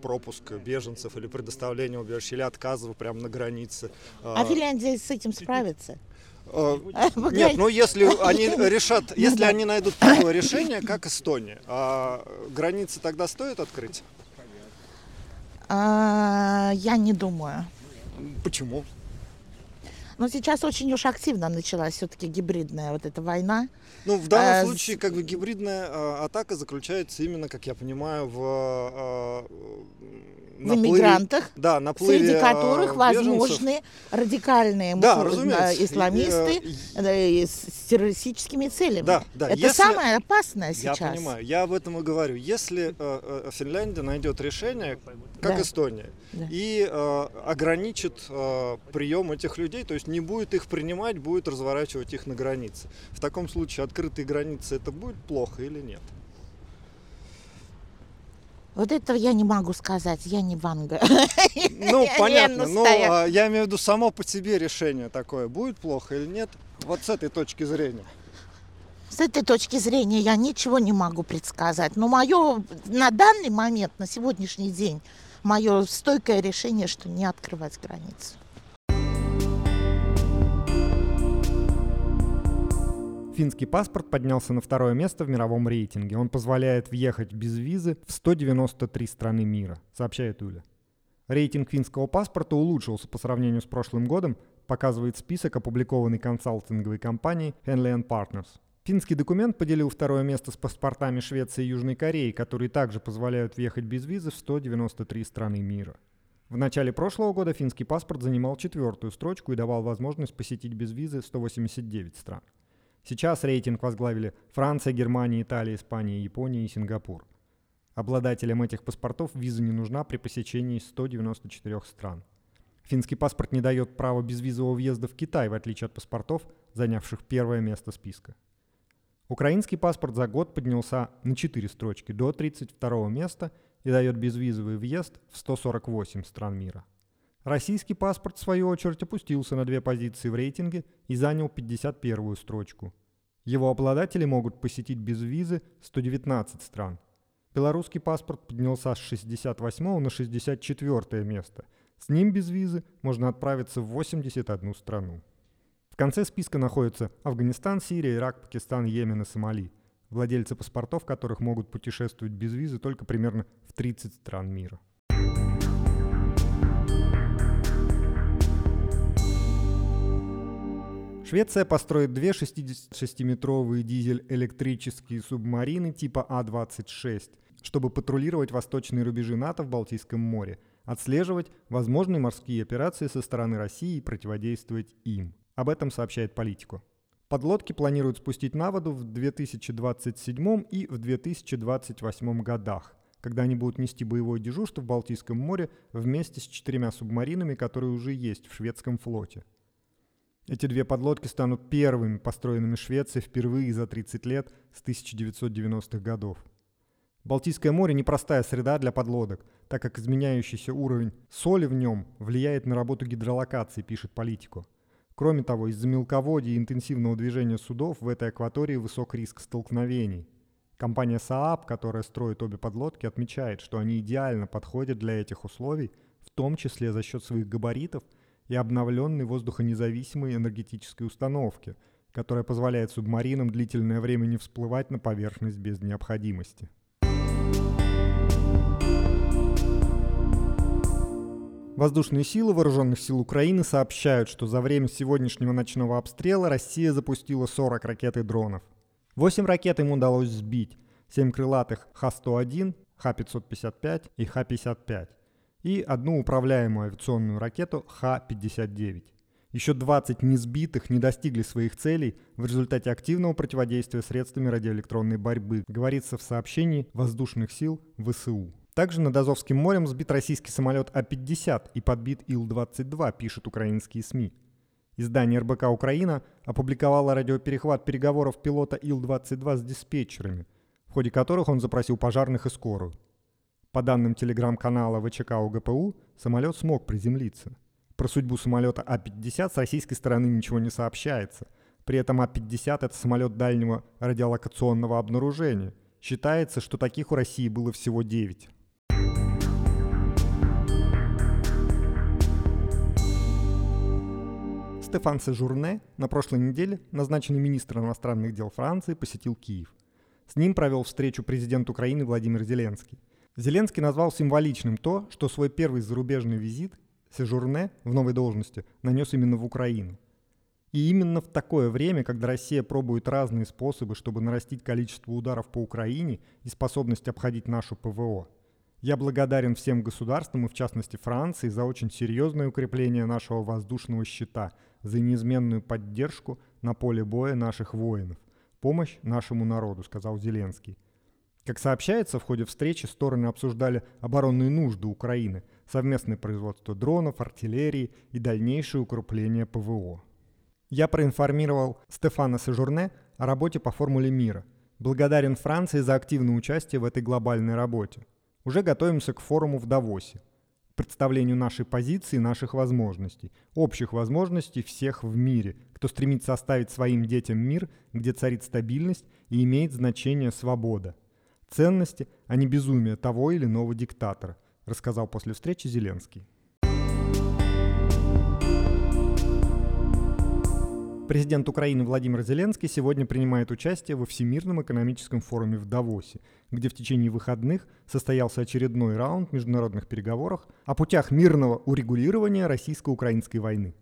пропуска 0.03 0.59
беженцев 0.59 1.17
или 1.17 1.27
предоставления 1.27 1.99
убежища 1.99 2.35
или 2.35 2.43
отказов 2.43 2.97
прямо 2.97 3.21
на 3.21 3.29
границе. 3.29 3.91
А 4.23 4.45
Финляндия 4.45 4.99
с 4.99 5.11
этим 5.11 5.33
справится? 5.33 5.99
Э, 6.47 6.79
Нет, 7.33 7.57
ну 7.57 7.69
если 7.69 8.05
они 8.23 8.49
решат, 8.69 9.17
если 9.17 9.45
они 9.45 9.65
найдут 9.65 9.95
такое 9.97 10.33
решение, 10.33 10.81
как 10.81 11.07
Эстония, 11.07 11.59
а 11.67 12.23
границы 12.51 13.01
тогда 13.01 13.27
стоит 13.29 13.61
открыть? 13.61 14.03
А, 15.69 16.71
я 16.75 16.97
не 16.97 17.13
думаю. 17.13 17.67
Почему? 18.45 18.85
Но 20.19 20.29
сейчас 20.29 20.65
очень 20.65 20.93
уж 20.93 21.05
активно 21.07 21.49
началась 21.49 21.95
все-таки 21.95 22.27
гибридная 22.27 22.93
вот 22.93 23.05
эта 23.05 23.21
война. 23.21 23.69
Ну, 24.05 24.17
в 24.17 24.29
данном 24.29 24.65
а, 24.65 24.67
случае, 24.67 24.97
как 24.97 25.15
бы 25.15 25.23
гибридная 25.23 25.87
а, 25.89 26.25
атака 26.25 26.57
заключается 26.57 27.23
именно, 27.23 27.49
как 27.49 27.67
я 27.67 27.75
понимаю, 27.75 28.29
в 28.29 28.39
а, 28.41 29.47
в 30.59 30.75
иммигрантах, 30.75 31.51
да, 31.57 31.81
наплыве 31.81 32.19
среди 32.19 32.41
которых 32.41 32.97
беженцев. 32.97 33.27
возможны 33.27 33.83
радикальные 34.11 34.97
да, 34.97 35.75
исламисты 35.75 36.63
и, 36.63 37.43
и, 37.43 37.47
с 37.47 37.89
террористическими 37.89 38.69
целями. 38.69 39.05
Да, 39.05 39.25
да. 39.35 39.49
Это 39.49 39.59
Если... 39.59 39.77
самое 39.77 40.17
опасное 40.17 40.75
сейчас. 40.75 41.01
Я 41.01 41.13
понимаю, 41.13 41.45
я 41.45 41.63
об 41.63 41.73
этом 41.73 41.99
и 41.99 42.03
говорю. 42.03 42.37
Если 42.37 42.89
э, 42.89 42.95
э 42.99 43.51
Финляндия 43.53 44.03
найдет 44.03 44.41
решение, 44.41 44.99
как 45.41 45.57
да. 45.57 45.63
Эстония, 45.63 46.11
да. 46.33 46.47
и 46.51 46.87
э, 46.89 47.27
ограничит 47.45 48.25
э, 48.29 48.77
прием 48.93 49.33
этих 49.33 49.59
людей, 49.59 49.85
то 49.85 49.95
есть 49.95 50.06
не 50.07 50.21
будет 50.21 50.55
их 50.55 50.67
принимать, 50.67 51.19
будет 51.19 51.49
разворачивать 51.49 52.13
их 52.13 52.27
на 52.27 52.35
границе. 52.35 52.89
В 53.11 53.21
таком 53.21 53.49
случае 53.49 53.85
открытые 53.85 54.25
границы 54.25 54.77
это 54.77 54.93
будет 54.93 55.17
плохо 55.17 55.63
или 55.63 55.81
нет? 55.81 56.01
Вот 58.77 58.93
этого 58.93 59.17
я 59.17 59.33
не 59.33 59.43
могу 59.43 59.73
сказать, 59.73 60.21
я 60.27 60.43
не 60.43 60.55
Ванга. 60.55 61.01
Ну, 61.71 62.07
понятно, 62.19 62.67
но 62.67 62.85
а, 62.85 63.25
я 63.25 63.49
имею 63.49 63.65
в 63.65 63.67
виду 63.69 63.79
само 63.79 64.11
по 64.11 64.23
себе 64.23 64.59
решение 64.59 65.09
такое, 65.09 65.49
будет 65.49 65.79
плохо 65.79 66.15
или 66.15 66.27
нет, 66.27 66.51
вот 66.83 67.01
с 67.03 67.09
этой 67.09 67.31
точки 67.31 67.65
зрения. 67.65 68.05
С 69.09 69.21
этой 69.21 69.43
точки 69.43 69.79
зрения 69.79 70.21
я 70.21 70.37
ничего 70.37 70.79
не 70.79 70.93
могу 70.93 71.23
предсказать. 71.23 71.97
Но 71.97 72.07
мое 72.07 72.63
на 72.85 73.11
данный 73.11 73.49
момент, 73.49 73.93
на 73.97 74.07
сегодняшний 74.07 74.71
день, 74.71 75.01
мое 75.43 75.87
стойкое 75.87 76.41
решение, 76.41 76.87
что 76.87 77.09
не 77.09 77.25
открывать 77.25 77.81
границы. 77.81 78.35
Финский 83.37 83.67
паспорт 83.67 84.09
поднялся 84.09 84.55
на 84.55 84.63
второе 84.63 84.95
место 84.95 85.27
в 85.27 85.29
мировом 85.29 85.69
рейтинге. 85.69 86.17
Он 86.17 86.31
позволяет 86.31 86.91
въехать 86.91 87.35
без 87.35 87.59
визы 87.59 87.99
в 88.07 88.13
193 88.13 89.07
страны 89.07 89.45
мира, 89.45 89.79
сообщает 89.93 90.41
Уля. 90.41 90.65
Рейтинг 91.29 91.69
финского 91.69 92.07
паспорта 92.07 92.57
улучшился 92.57 93.09
по 93.09 93.19
сравнению 93.19 93.61
с 93.61 93.67
прошлым 93.67 94.07
годом, 94.07 94.39
показывает 94.67 95.19
список, 95.19 95.55
опубликованный 95.55 96.19
консалтинговой 96.19 96.97
компанией 96.97 97.55
Henley 97.67 98.03
Partners. 98.09 98.47
Финский 98.85 99.15
документ 99.15 99.59
поделил 99.59 99.91
второе 99.91 100.23
место 100.23 100.51
с 100.51 100.57
паспортами 100.57 101.21
Швеции 101.21 101.63
и 101.63 101.69
Южной 101.69 101.95
Кореи, 101.95 102.31
которые 102.31 102.71
также 102.71 103.01
позволяют 103.01 103.59
въехать 103.59 103.85
без 103.85 104.07
визы 104.07 104.31
в 104.31 104.35
193 104.35 105.25
страны 105.25 105.61
мира. 105.61 105.97
В 106.49 106.57
начале 106.57 106.91
прошлого 106.91 107.35
года 107.35 107.53
финский 107.53 107.85
паспорт 107.85 108.23
занимал 108.23 108.57
четвертую 108.57 109.11
строчку 109.11 109.53
и 109.53 109.57
давал 109.57 109.83
возможность 109.83 110.35
посетить 110.35 110.73
без 110.73 110.93
визы 110.93 111.21
189 111.21 112.17
стран. 112.17 112.41
Сейчас 113.09 113.45
рейтинг 113.45 113.85
возглавили 113.85 114.35
Франция, 114.51 114.93
Германия, 114.93 115.43
Италия, 115.43 115.77
Испания, 115.77 116.21
Япония 116.21 116.65
и 116.65 116.69
Сингапур. 116.69 117.25
Обладателям 117.95 118.63
этих 118.63 118.83
паспортов 118.83 119.31
виза 119.35 119.63
не 119.63 119.71
нужна 119.71 120.03
при 120.03 120.17
посещении 120.17 120.81
194 120.81 121.83
стран. 121.83 122.25
Финский 122.83 123.15
паспорт 123.15 123.53
не 123.53 123.61
дает 123.61 123.97
права 123.97 124.23
безвизового 124.23 124.75
въезда 124.75 125.07
в 125.07 125.15
Китай, 125.15 125.49
в 125.49 125.55
отличие 125.55 125.87
от 125.87 125.95
паспортов, 125.95 126.43
занявших 126.75 127.23
первое 127.23 127.61
место 127.61 127.93
списка. 127.93 128.35
Украинский 129.29 129.79
паспорт 129.79 130.17
за 130.17 130.27
год 130.27 130.53
поднялся 130.53 131.09
на 131.23 131.37
4 131.37 131.69
строчки 131.69 132.11
до 132.11 132.33
32 132.33 133.09
места 133.09 133.53
и 133.85 133.91
дает 133.91 134.17
безвизовый 134.17 134.79
въезд 134.79 135.21
в 135.31 135.37
148 135.37 136.25
стран 136.25 136.59
мира. 136.59 136.85
Российский 137.47 137.95
паспорт, 137.95 138.39
в 138.39 138.41
свою 138.41 138.67
очередь, 138.67 139.05
опустился 139.05 139.55
на 139.55 139.65
две 139.65 139.81
позиции 139.81 140.29
в 140.29 140.35
рейтинге 140.35 140.85
и 141.07 141.15
занял 141.15 141.47
51-ю 141.47 142.35
строчку. 142.35 142.93
Его 143.45 143.71
обладатели 143.71 144.25
могут 144.25 144.61
посетить 144.61 144.99
без 144.99 145.23
визы 145.23 145.63
119 145.81 146.61
стран. 146.61 146.99
Белорусский 147.55 148.01
паспорт 148.01 148.49
поднялся 148.49 148.93
с 148.93 148.99
68 148.99 149.99
на 150.01 150.11
64 150.11 151.23
место. 151.23 151.67
С 152.01 152.09
ним 152.09 152.33
без 152.33 152.51
визы 152.51 152.83
можно 153.03 153.29
отправиться 153.29 153.81
в 153.81 153.91
81 153.91 154.75
страну. 154.75 155.23
В 155.91 155.95
конце 155.95 156.25
списка 156.25 156.59
находятся 156.59 157.13
Афганистан, 157.23 157.81
Сирия, 157.81 158.17
Ирак, 158.17 158.43
Пакистан, 158.43 158.87
Йемен 158.87 159.23
и 159.23 159.25
Сомали, 159.25 159.71
владельцы 160.11 160.57
паспортов 160.57 161.05
которых 161.05 161.39
могут 161.39 161.71
путешествовать 161.71 162.35
без 162.35 162.53
визы 162.55 162.81
только 162.81 163.05
примерно 163.05 163.47
в 163.69 163.73
30 163.73 164.15
стран 164.15 164.53
мира. 164.53 164.81
Швеция 171.29 171.65
построит 171.65 172.13
две 172.13 172.31
66-метровые 172.31 173.83
дизель-электрические 173.83 175.21
субмарины 175.23 175.91
типа 175.93 176.25
А-26, 176.29 177.33
чтобы 177.63 177.91
патрулировать 177.91 178.53
восточные 178.53 179.03
рубежи 179.03 179.35
НАТО 179.35 179.65
в 179.65 179.69
Балтийском 179.69 180.21
море, 180.21 180.61
отслеживать 180.85 181.51
возможные 181.69 182.21
морские 182.21 182.63
операции 182.63 183.09
со 183.09 183.23
стороны 183.23 183.59
России 183.59 183.97
и 183.97 184.01
противодействовать 184.01 184.95
им. 185.03 185.35
Об 185.57 185.69
этом 185.69 185.91
сообщает 185.91 186.37
политику. 186.37 186.85
Подлодки 187.29 187.73
планируют 187.73 188.19
спустить 188.19 188.55
на 188.55 188.71
воду 188.71 188.93
в 188.93 189.03
2027 189.03 190.65
и 190.71 190.87
в 190.87 190.99
2028 190.99 192.43
годах, 192.43 192.95
когда 193.21 193.43
они 193.43 193.57
будут 193.57 193.79
нести 193.79 194.05
боевое 194.05 194.39
дежурство 194.39 194.81
в 194.81 194.85
Балтийском 194.85 195.37
море 195.37 195.71
вместе 195.93 196.41
с 196.41 196.45
четырьмя 196.45 196.93
субмаринами, 196.93 197.57
которые 197.57 197.91
уже 197.91 198.13
есть 198.13 198.47
в 198.47 198.55
шведском 198.55 198.97
флоте. 198.97 199.43
Эти 200.49 200.67
две 200.67 200.85
подлодки 200.85 201.27
станут 201.27 201.69
первыми 201.71 202.19
построенными 202.19 202.77
Швецией 202.77 203.25
впервые 203.25 203.75
за 203.75 203.89
30 203.89 204.25
лет 204.27 204.53
с 204.73 204.81
1990-х 204.85 205.99
годов. 205.99 206.39
Балтийское 207.25 207.73
море– 207.73 207.95
непростая 207.95 208.45
среда 208.45 208.79
для 208.79 208.93
подлодок, 208.93 209.45
так 209.67 209.83
как 209.83 209.99
изменяющийся 209.99 210.73
уровень 210.73 211.13
соли 211.29 211.67
в 211.67 211.75
нем 211.75 212.07
влияет 212.21 212.65
на 212.65 212.77
работу 212.77 213.05
гидролокации, 213.07 213.83
пишет 213.83 214.13
политику. 214.13 214.65
Кроме 215.17 215.43
того, 215.43 215.67
из-за 215.67 215.89
мелководья 215.89 216.53
и 216.53 216.59
интенсивного 216.59 217.17
движения 217.17 217.59
судов 217.59 217.97
в 218.01 218.07
этой 218.07 218.29
акватории 218.29 218.77
высок 218.77 219.17
риск 219.17 219.41
столкновений. 219.41 220.29
Компания 220.77 221.17
Saab, 221.17 221.67
которая 221.67 222.05
строит 222.05 222.41
обе 222.45 222.57
подлодки, 222.57 223.07
отмечает, 223.07 223.61
что 223.61 223.79
они 223.79 223.99
идеально 223.99 224.47
подходят 224.47 224.99
для 224.99 225.15
этих 225.15 225.45
условий, 225.45 225.91
в 226.21 226.31
том 226.31 226.55
числе 226.55 226.93
за 226.93 227.03
счет 227.03 227.25
своих 227.25 227.49
габаритов– 227.49 228.05
и 228.49 228.55
обновленной 228.55 229.25
воздухонезависимой 229.25 230.35
энергетической 230.35 231.05
установки, 231.05 231.77
которая 232.13 232.45
позволяет 232.45 232.91
субмаринам 232.91 233.51
длительное 233.51 234.01
время 234.01 234.27
не 234.27 234.37
всплывать 234.37 234.91
на 234.91 234.99
поверхность 234.99 235.59
без 235.59 235.81
необходимости. 235.83 236.69
Воздушные 241.77 242.25
силы 242.25 242.55
Вооруженных 242.55 242.99
сил 242.99 243.21
Украины 243.21 243.63
сообщают, 243.63 244.31
что 244.31 244.47
за 244.47 244.63
время 244.63 244.89
сегодняшнего 244.89 245.53
ночного 245.53 245.99
обстрела 245.99 246.49
Россия 246.49 246.91
запустила 246.91 247.45
40 247.45 247.85
ракет 247.85 248.17
и 248.17 248.23
дронов. 248.23 248.63
8 249.15 249.45
ракет 249.45 249.79
им 249.79 249.93
удалось 249.93 250.31
сбить, 250.31 250.79
7 251.11 251.33
крылатых 251.33 251.87
Х-101, 251.93 252.75
Х-555 252.97 254.11
и 254.17 254.25
Х-55 254.25 255.09
и 255.67 255.83
одну 255.83 256.21
управляемую 256.21 256.87
авиационную 256.87 257.41
ракету 257.41 257.85
Х-59. 257.89 259.03
Еще 259.51 259.75
20 259.75 260.23
несбитых 260.23 260.91
не 260.91 261.01
достигли 261.01 261.43
своих 261.43 261.75
целей 261.75 262.17
в 262.37 262.47
результате 262.47 262.93
активного 262.93 263.33
противодействия 263.33 264.01
средствами 264.03 264.47
радиоэлектронной 264.49 265.17
борьбы, 265.17 265.65
говорится 265.67 266.17
в 266.17 266.23
сообщении 266.23 266.87
воздушных 266.93 267.51
сил 267.51 267.81
ВСУ. 267.99 268.53
Также 268.75 269.01
над 269.01 269.17
Азовским 269.17 269.57
морем 269.57 269.89
сбит 269.89 270.13
российский 270.13 270.53
самолет 270.53 270.91
А-50 270.95 271.71
и 271.75 271.81
подбит 271.81 272.23
Ил-22, 272.29 273.17
пишут 273.19 273.49
украинские 273.49 274.05
СМИ. 274.05 274.33
Издание 274.97 275.41
РБК 275.41 275.65
«Украина» 275.65 276.23
опубликовало 276.45 277.13
радиоперехват 277.15 277.85
переговоров 277.85 278.41
пилота 278.41 278.77
Ил-22 278.77 279.57
с 279.57 279.63
диспетчерами– 279.63 280.47
ходе 280.97 281.11
которых 281.11 281.51
он 281.51 281.61
запросил 281.61 281.99
пожарных 281.99 282.47
и 282.47 282.49
скорую. 282.49 282.95
По 283.77 283.83
данным 283.83 284.15
телеграм-канала 284.15 285.07
ВЧК 285.07 285.33
УГПУ, 285.33 285.95
самолет 286.17 286.57
смог 286.57 286.87
приземлиться. 286.87 287.55
Про 287.97 288.09
судьбу 288.09 288.39
самолета 288.39 288.81
А-50 288.81 289.53
с 289.53 289.57
российской 289.59 289.93
стороны 289.93 290.25
ничего 290.29 290.59
не 290.59 290.71
сообщается. 290.71 291.47
При 291.85 291.99
этом 291.99 292.23
А-50— 292.23 292.79
это 292.81 292.97
самолет 292.97 293.37
дальнего 293.37 293.85
радиолокационного 293.99 294.99
обнаружения. 294.99 295.75
Считается, 296.01 296.63
что 296.63 296.79
таких 296.79 297.13
у 297.13 297.17
России 297.17 297.51
было 297.51 297.71
всего 297.71 298.01
9. 298.01 298.49
Стефан 304.85 305.21
Сежурне 305.21 305.83
на 305.99 306.09
прошлой 306.09 306.39
неделе, 306.39 306.81
назначенный 306.93 307.41
министром 307.41 307.85
иностранных 307.85 308.33
дел 308.33 308.49
Франции, 308.49 308.95
посетил 308.95 309.35
Киев. 309.35 309.71
С 310.27 310.37
ним 310.37 310.55
провел 310.55 310.83
встречу 310.83 311.23
президент 311.23 311.69
Украины 311.69 312.07
Владимир 312.07 312.43
Зеленский. 312.43 312.99
Зеленский 313.37 313.83
назвал 313.83 314.11
символичным 314.11 314.77
то, 314.77 315.07
что 315.11 315.29
свой 315.29 315.49
первый 315.49 315.81
зарубежный 315.81 316.37
визит 316.37 316.75
Сежурне 317.17 317.71
в 317.85 317.95
новой 317.95 318.13
должности 318.13 318.65
нанес 318.83 319.13
именно 319.15 319.37
в 319.37 319.45
Украину. 319.45 319.99
И 320.73 320.91
именно 320.91 321.21
в 321.21 321.29
такое 321.29 321.71
время, 321.71 322.03
когда 322.05 322.27
Россия 322.27 322.63
пробует 322.63 323.09
разные 323.09 323.47
способы, 323.47 323.95
чтобы 323.95 324.21
нарастить 324.21 324.63
количество 324.63 325.13
ударов 325.13 325.49
по 325.49 325.59
Украине 325.59 326.21
и 326.43 326.49
способность 326.49 327.09
обходить 327.09 327.49
нашу 327.49 327.77
ПВО. 327.77 328.29
Я 328.83 328.97
благодарен 328.97 329.55
всем 329.55 329.83
государствам 329.83 330.47
и 330.47 330.49
в 330.49 330.55
частности 330.55 330.97
Франции 330.97 331.49
за 331.49 331.65
очень 331.65 331.91
серьезное 331.91 332.49
укрепление 332.49 333.07
нашего 333.07 333.43
воздушного 333.43 334.05
щита– 334.05 334.53
за 334.87 335.01
неизменную 335.01 335.63
поддержку 335.63 336.39
на 336.63 336.75
поле 336.75 337.05
боя 337.05 337.35
наших 337.35 337.75
воинов. 337.75 338.17
Помощь 338.61 338.99
нашему 339.03 339.45
народу, 339.45 339.83
сказал 339.83 340.19
Зеленский. 340.19 340.79
Как 341.47 341.61
сообщается, 341.61 342.19
в 342.19 342.25
ходе 342.25 342.45
встречи 342.45 342.87
стороны 342.87 343.27
обсуждали 343.27 343.85
оборонные 344.01 344.51
нужды 344.51 344.89
Украины, 344.89 345.45
совместное 345.71 346.17
производство 346.17 346.75
дронов, 346.75 347.21
артиллерии 347.21 347.93
и 348.11 348.19
дальнейшее 348.19 348.83
укрепление 348.83 349.47
ПВО. 349.47 350.03
Я 350.71 350.89
проинформировал 350.89 351.79
Стефана 351.89 352.41
Сежурне 352.41 352.91
о 353.17 353.27
работе 353.27 353.61
по 353.61 353.71
формуле 353.71 354.11
мира. 354.11 354.45
Благодарен 354.81 355.37
Франции 355.37 355.81
за 355.81 355.95
активное 355.95 356.35
участие 356.35 356.81
в 356.81 356.85
этой 356.85 357.03
глобальной 357.03 357.55
работе. 357.55 358.07
Уже 358.45 358.63
готовимся 358.63 359.13
к 359.13 359.21
форуму 359.21 359.59
в 359.59 359.67
Давосе 359.67 360.21
представлению 360.75 361.37
нашей 361.37 361.65
позиции, 361.65 362.19
наших 362.19 362.55
возможностей, 362.55 363.33
общих 363.55 363.93
возможностей 363.93 364.63
всех 364.63 365.03
в 365.03 365.17
мире, 365.17 365.57
кто 365.73 365.89
стремится 365.89 366.35
оставить 366.35 366.71
своим 366.71 367.05
детям 367.05 367.39
мир, 367.39 367.69
где 367.93 368.13
царит 368.13 368.43
стабильность 368.45 369.07
и 369.31 369.43
имеет 369.43 369.73
значение 369.73 370.31
свобода. 370.31 370.95
Ценности, 371.51 372.09
а 372.27 372.37
не 372.37 372.47
безумие 372.47 372.97
того 372.97 373.31
или 373.31 373.45
иного 373.45 373.75
диктатора, 373.75 374.37
рассказал 374.65 375.07
после 375.07 375.33
встречи 375.33 375.69
Зеленский. 375.69 376.27
Президент 381.09 381.49
Украины 381.49 381.85
Владимир 381.85 382.23
Зеленский 382.23 382.69
сегодня 382.69 383.07
принимает 383.07 383.53
участие 383.53 383.97
во 383.97 384.07
Всемирном 384.07 384.61
экономическом 384.61 385.21
форуме 385.21 385.57
в 385.57 385.65
Давосе, 385.65 386.21
где 386.51 386.69
в 386.69 386.75
течение 386.75 387.13
выходных 387.13 387.69
состоялся 387.87 388.41
очередной 388.41 388.97
раунд 388.97 389.33
международных 389.33 389.87
переговоров 389.87 390.45
о 390.65 390.75
путях 390.75 391.13
мирного 391.13 391.59
урегулирования 391.59 392.49
российско-украинской 392.49 393.39
войны. 393.39 393.77